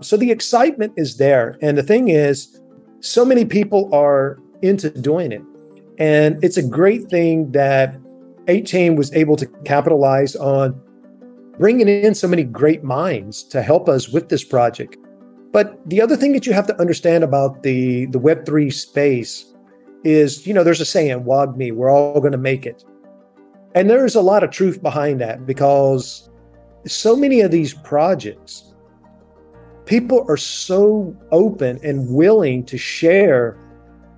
So 0.00 0.16
the 0.16 0.30
excitement 0.30 0.94
is 0.96 1.18
there, 1.18 1.58
and 1.60 1.76
the 1.76 1.82
thing 1.82 2.08
is, 2.08 2.58
so 3.00 3.22
many 3.22 3.44
people 3.44 3.94
are 3.94 4.38
into 4.62 4.88
doing 4.88 5.32
it, 5.32 5.42
and 5.98 6.42
it's 6.42 6.56
a 6.56 6.66
great 6.66 7.08
thing 7.08 7.52
that 7.52 8.00
8chain 8.46 8.96
was 8.96 9.12
able 9.12 9.36
to 9.36 9.46
capitalize 9.66 10.34
on 10.34 10.80
bringing 11.58 11.88
in 11.88 12.14
so 12.14 12.26
many 12.26 12.42
great 12.42 12.82
minds 12.82 13.42
to 13.44 13.60
help 13.60 13.86
us 13.86 14.08
with 14.08 14.30
this 14.30 14.42
project. 14.42 14.96
But 15.54 15.88
the 15.88 16.00
other 16.00 16.16
thing 16.16 16.32
that 16.32 16.48
you 16.48 16.52
have 16.52 16.66
to 16.66 16.80
understand 16.80 17.22
about 17.22 17.62
the, 17.62 18.06
the 18.06 18.18
Web3 18.18 18.72
space 18.72 19.54
is, 20.02 20.44
you 20.48 20.52
know, 20.52 20.64
there's 20.64 20.80
a 20.80 20.84
saying, 20.84 21.22
WAGMI, 21.22 21.70
we're 21.72 21.92
all 21.92 22.18
going 22.18 22.32
to 22.32 22.38
make 22.38 22.66
it. 22.66 22.84
And 23.76 23.88
there's 23.88 24.16
a 24.16 24.20
lot 24.20 24.42
of 24.42 24.50
truth 24.50 24.82
behind 24.82 25.20
that 25.20 25.46
because 25.46 26.28
so 26.88 27.14
many 27.14 27.40
of 27.40 27.52
these 27.52 27.72
projects, 27.72 28.74
people 29.84 30.26
are 30.28 30.36
so 30.36 31.16
open 31.30 31.78
and 31.84 32.12
willing 32.12 32.64
to 32.64 32.76
share 32.76 33.56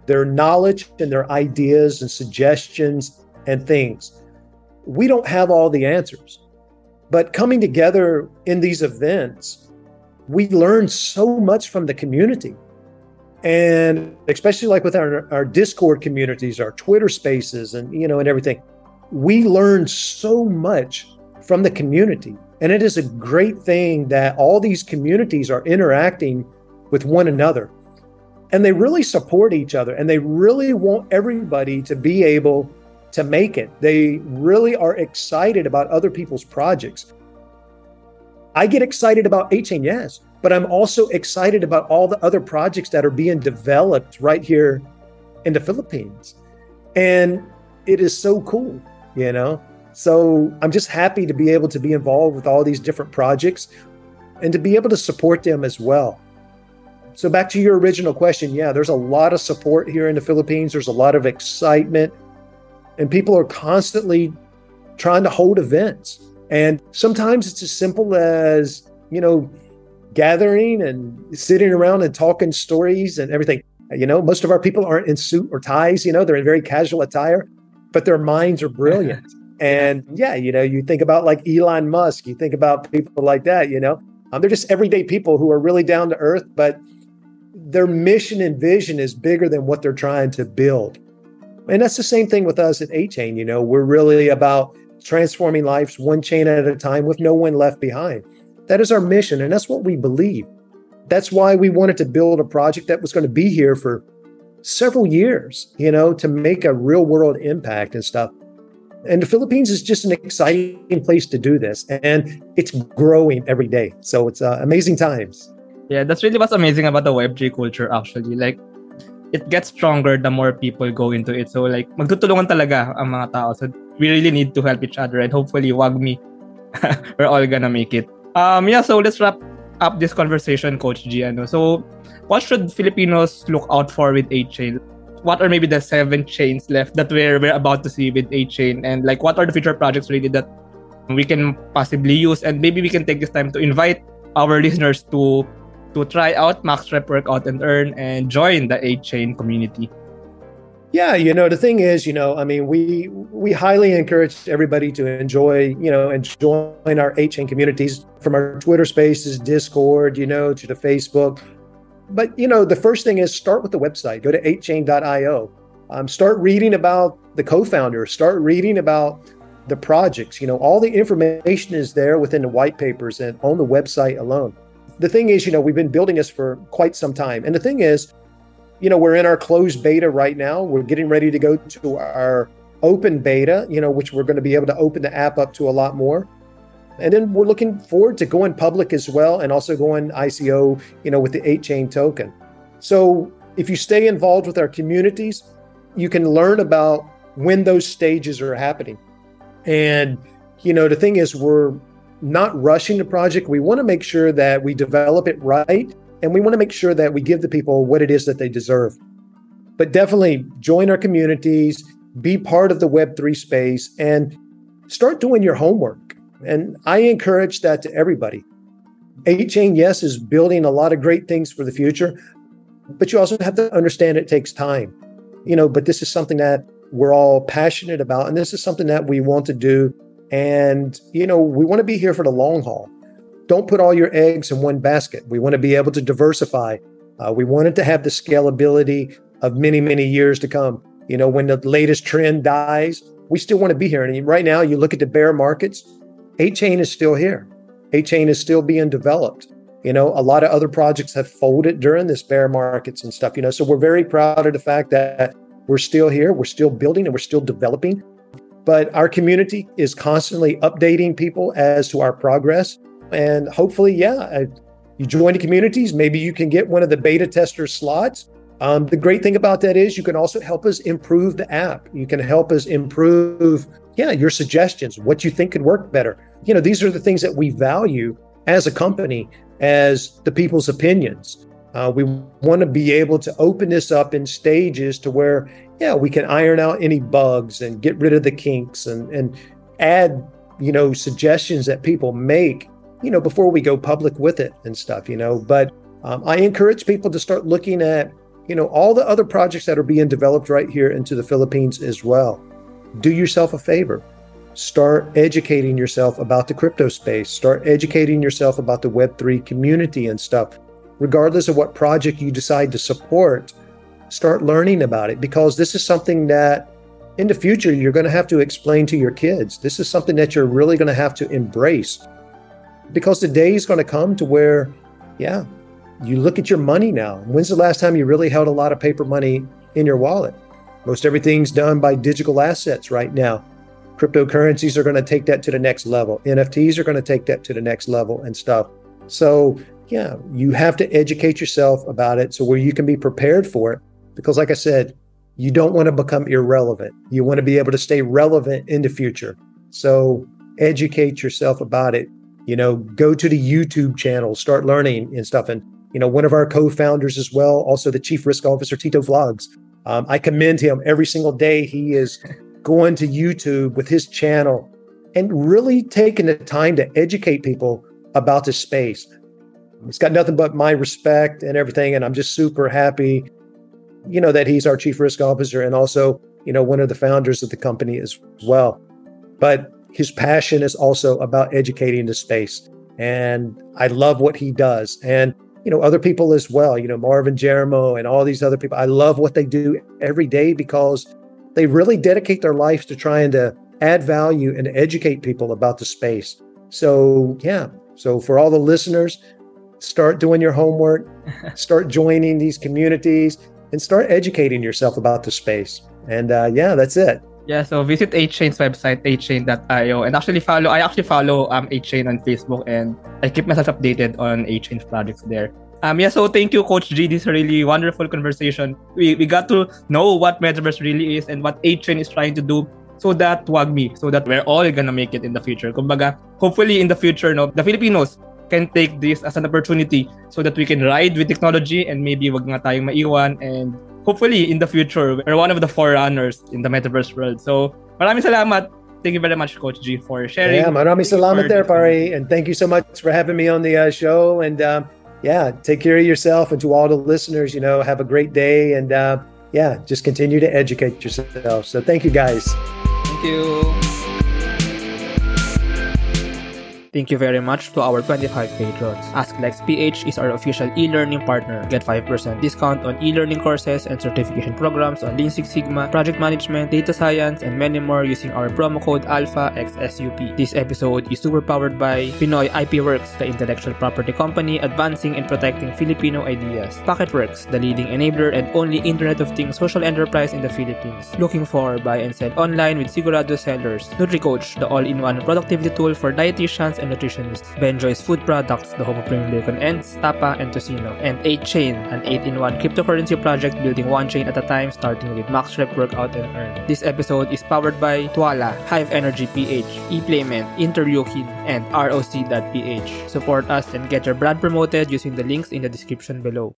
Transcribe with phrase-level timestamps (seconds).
[0.07, 4.23] their knowledge and their ideas and suggestions and things.
[4.87, 6.41] We don't have all the answers,
[7.11, 9.66] but coming together in these events,
[10.29, 12.55] we learn so much from the community.
[13.45, 18.29] And especially like with our, our Discord communities, our Twitter spaces, and you know, and
[18.29, 18.63] everything,
[19.13, 21.07] we learn so much
[21.43, 22.37] from the community.
[22.61, 26.45] And it is a great thing that all these communities are interacting
[26.91, 27.71] with one another.
[28.53, 32.71] And they really support each other and they really want everybody to be able
[33.13, 33.71] to make it.
[33.81, 37.13] They really are excited about other people's projects.
[38.57, 42.89] I get excited about 8chain, yes, but I'm also excited about all the other projects
[42.89, 44.81] that are being developed right here
[45.45, 46.37] in the Philippines.
[46.97, 47.45] And
[47.85, 48.81] it is so cool,
[49.15, 49.63] you know?
[49.93, 53.69] So I'm just happy to be able to be involved with all these different projects
[54.43, 56.19] and to be able to support them as well.
[57.15, 60.21] So back to your original question, yeah, there's a lot of support here in the
[60.21, 60.73] Philippines.
[60.73, 62.13] There's a lot of excitement
[62.99, 64.33] and people are constantly
[64.97, 69.51] trying to hold events and sometimes it's as simple as, you know,
[70.15, 73.63] gathering and sitting around and talking stories and everything.
[73.91, 76.45] You know, most of our people aren't in suit or ties, you know, they're in
[76.45, 77.49] very casual attire,
[77.93, 79.27] but their minds are brilliant.
[79.61, 83.45] and yeah, you know, you think about like Elon Musk, you think about people like
[83.45, 84.01] that, you know,
[84.33, 86.81] um, they're just everyday people who are really down to earth, but
[87.55, 90.99] their mission and vision is bigger than what they're trying to build.
[91.69, 93.37] And that's the same thing with us at 8chain.
[93.37, 97.55] You know, we're really about transforming lives one chain at a time with no one
[97.55, 98.25] left behind.
[98.67, 100.47] That is our mission, and that's what we believe.
[101.09, 104.03] That's why we wanted to build a project that was going to be here for
[104.63, 108.31] several years, you know, to make a real world impact and stuff.
[109.09, 113.69] And the Philippines is just an exciting place to do this, and it's growing every
[113.69, 113.95] day.
[114.01, 115.53] So it's uh, amazing times.
[115.89, 118.35] Yeah, that's really what's amazing about the Web3 culture actually.
[118.35, 118.59] Like,
[119.33, 121.49] it gets stronger the more people go into it.
[121.49, 123.53] So like, magtutulungan talaga ang mga tao.
[123.55, 126.19] So we really need to help each other and hopefully, WAGMI,
[127.19, 128.09] we're all gonna make it.
[128.35, 129.39] Um, yeah, so let's wrap
[129.81, 131.25] up this conversation, Coach G.
[131.25, 131.47] Ano.
[131.47, 131.79] So,
[132.27, 134.81] what should Filipinos look out for with 8chain
[135.23, 138.85] What are maybe the seven chains left that we're, we're about to see with 8chain
[138.85, 140.49] And like, what are the future projects really that
[141.09, 142.43] we can possibly use?
[142.43, 144.05] And maybe we can take this time to invite
[144.37, 145.47] our listeners to
[145.95, 149.89] to try out max rep Workout and Earn and join the 8chain community.
[150.93, 154.93] Yeah, you know, the thing is, you know, I mean, we we highly encourage everybody
[154.93, 160.27] to enjoy, you know, and join our 8chain communities from our Twitter spaces, Discord, you
[160.27, 161.41] know, to the Facebook.
[162.11, 164.23] But, you know, the first thing is start with the website.
[164.23, 165.51] Go to 8chain.io.
[165.91, 169.21] Um, start reading about the co-founders, start reading about
[169.69, 170.41] the projects.
[170.41, 174.19] You know, all the information is there within the white papers and on the website
[174.19, 174.57] alone.
[174.99, 177.45] The thing is, you know, we've been building this for quite some time.
[177.45, 178.15] And the thing is,
[178.81, 180.63] you know, we're in our closed beta right now.
[180.63, 182.51] We're getting ready to go to our
[182.83, 185.53] open beta, you know, which we're going to be able to open the app up
[185.55, 186.29] to a lot more.
[186.99, 191.11] And then we're looking forward to going public as well and also going ICO, you
[191.11, 192.33] know, with the 8chain token.
[192.81, 195.43] So if you stay involved with our communities,
[195.95, 197.05] you can learn about
[197.35, 198.99] when those stages are happening.
[199.65, 200.19] And,
[200.61, 201.75] you know, the thing is, we're
[202.23, 203.49] not rushing the project.
[203.49, 206.73] We want to make sure that we develop it right and we want to make
[206.73, 208.97] sure that we give the people what it is that they deserve.
[209.77, 211.85] But definitely join our communities,
[212.21, 214.37] be part of the Web3 space, and
[214.89, 216.17] start doing your homework.
[216.47, 218.45] And I encourage that to everybody.
[219.25, 222.19] 8chain, yes, is building a lot of great things for the future,
[222.89, 224.95] but you also have to understand it takes time.
[225.45, 228.87] You know, but this is something that we're all passionate about, and this is something
[228.87, 229.95] that we want to do.
[230.31, 232.89] And, you know, we want to be here for the long haul
[233.47, 235.25] don't put all your eggs in one basket.
[235.29, 236.79] We want to be able to diversify.
[237.19, 240.83] Uh, we want it to have the scalability of many, many years to come.
[241.09, 244.05] You know, when the latest trend dies, we still want to be here.
[244.05, 245.83] And right now, you look at the bear markets,
[246.39, 247.49] 8chain is still here.
[247.93, 249.49] 8chain is still being developed.
[249.85, 253.37] You know, a lot of other projects have folded during this bear markets and stuff,
[253.37, 253.51] you know.
[253.51, 255.35] So we're very proud of the fact that
[255.69, 258.03] we're still here, we're still building, and we're still developing.
[258.65, 262.79] But our community is constantly updating people as to our progress.
[263.13, 264.45] And hopefully, yeah,
[264.99, 265.93] you join the communities.
[265.93, 268.31] Maybe you can get one of the beta tester slots.
[268.61, 271.89] Um, the great thing about that is you can also help us improve the app.
[271.93, 276.19] You can help us improve, yeah, your suggestions, what you think could work better.
[276.45, 279.29] You know, these are the things that we value as a company,
[279.61, 281.47] as the people's opinions.
[281.75, 282.05] Uh, we
[282.41, 286.25] want to be able to open this up in stages to where, yeah, we can
[286.25, 289.37] iron out any bugs and get rid of the kinks and and
[289.79, 290.27] add,
[290.59, 292.71] you know, suggestions that people make
[293.03, 295.39] you know, before we go public with it and stuff, you know.
[295.39, 295.73] But
[296.05, 298.13] um, I encourage people to start looking at,
[298.49, 301.83] you know, all the other projects that are being developed right here into the Philippines
[301.83, 302.43] as well.
[303.01, 304.03] Do yourself a favor.
[304.55, 307.29] Start educating yourself about the crypto space.
[307.29, 310.59] Start educating yourself about the Web3 community and stuff.
[310.99, 313.53] Regardless of what project you decide to support,
[314.09, 316.71] start learning about it because this is something that
[317.19, 319.59] in the future you're going to have to explain to your kids.
[319.59, 322.07] This is something that you're really going to have to embrace
[322.93, 324.73] because the day is going to come to where,
[325.19, 325.45] yeah,
[326.05, 327.19] you look at your money now.
[327.27, 330.35] When's the last time you really held a lot of paper money in your wallet?
[330.85, 333.45] Most everything's done by digital assets right now.
[333.97, 336.21] Cryptocurrencies are going to take that to the next level.
[336.25, 338.69] NFTs are going to take that to the next level and stuff.
[339.07, 339.59] So,
[339.89, 343.73] yeah, you have to educate yourself about it so where you can be prepared for
[343.73, 343.81] it.
[344.15, 344.97] Because, like I said,
[345.37, 346.95] you don't want to become irrelevant.
[347.11, 349.37] You want to be able to stay relevant in the future.
[349.71, 350.27] So,
[350.59, 352.09] educate yourself about it
[352.47, 355.49] you know, go to the YouTube channel, start learning and stuff.
[355.49, 358.77] And, you know, one of our co founders as well, also the chief risk officer,
[358.77, 359.49] Tito Vlogs.
[359.85, 361.67] Um, I commend him every single day.
[361.67, 362.25] He is
[362.63, 364.69] going to YouTube with his channel
[365.15, 367.85] and really taking the time to educate people
[368.15, 369.07] about this space.
[369.87, 371.95] It's got nothing but my respect and everything.
[371.95, 373.25] And I'm just super happy,
[374.09, 376.95] you know, that he's our chief risk officer and also, you know, one of the
[376.95, 378.81] founders of the company as well.
[379.39, 382.69] But his passion is also about educating the space.
[382.99, 384.99] And I love what he does.
[385.03, 385.35] And,
[385.65, 388.77] you know, other people as well, you know, Marvin Jeremo and all these other people.
[388.77, 391.17] I love what they do every day because
[391.55, 395.87] they really dedicate their lives to trying to add value and educate people about the
[395.87, 396.43] space.
[396.69, 397.69] So, yeah.
[397.95, 399.23] So, for all the listeners,
[399.79, 401.09] start doing your homework,
[401.55, 403.39] start joining these communities,
[403.73, 405.81] and start educating yourself about the space.
[406.07, 407.23] And uh, yeah, that's it.
[407.47, 410.71] Yeah, so visit 8chain's website, 8chain.io, and actually follow.
[410.71, 415.23] I actually follow um 8chain on Facebook, and I keep myself updated on 8chain's projects
[415.23, 415.55] there.
[415.83, 417.07] Um, yeah, so thank you, Coach G.
[417.07, 418.75] This is a really wonderful conversation.
[418.97, 422.43] We, we got to know what Metaverse really is and what 8chain is trying to
[422.43, 422.67] do
[422.99, 425.73] so that WAGMI, so that we're all gonna make it in the future.
[425.73, 428.19] Kumbaga, hopefully in the future, no, the Filipinos
[428.49, 432.31] can take this as an opportunity so that we can ride with technology and maybe
[432.31, 433.75] wag nga tayong maiwan and
[434.07, 437.41] hopefully in the future, we're one of the forerunners in the Metaverse world.
[437.43, 438.71] So, maraming salamat.
[439.03, 440.57] Thank you very much, Coach G, for sharing.
[440.57, 442.15] Yeah, maraming salamat there, Pare.
[442.15, 444.41] And thank you so much for having me on the uh, show.
[444.41, 444.89] And um,
[445.23, 446.51] yeah, take care of yourself.
[446.51, 448.73] And to all the listeners, you know, have a great day.
[448.73, 451.67] And uh, yeah, just continue to educate yourself.
[451.67, 452.51] So thank you, guys.
[453.05, 453.96] Thank you.
[456.97, 459.05] Thank you very much to our 25 patrons.
[459.13, 461.61] AskLexPH is our official e-learning partner.
[461.69, 462.09] Get 5%
[462.41, 467.43] discount on e-learning courses and certification programs on Lean Six Sigma, project management, data science,
[467.43, 470.39] and many more using our promo code ALPHAXSUP.
[470.39, 475.29] This episode is super powered by Pinoy IP Works, the intellectual property company advancing and
[475.29, 476.81] protecting Filipino ideas.
[476.89, 481.13] Packetworks, the leading enabler and only Internet of Things social enterprise in the Philippines.
[481.19, 483.91] Looking for buy and sell online with Sigurado sellers.
[484.01, 487.59] NutriCoach, the all-in-one productivity tool for dietitians and and nutritionists.
[487.61, 490.97] Benjoy's food products, the home of premium bacon ends, tapa, and tocino.
[491.01, 495.59] And 8chain, an 8-in-1 cryptocurrency project building one chain at a time starting with max
[495.59, 496.67] rep Workout and Earn.
[496.67, 503.11] This episode is powered by Twala, Hive Energy PH, ePlayment, Interleukin, and ROC.ph.
[503.11, 506.57] Support us and get your brand promoted using the links in the description below.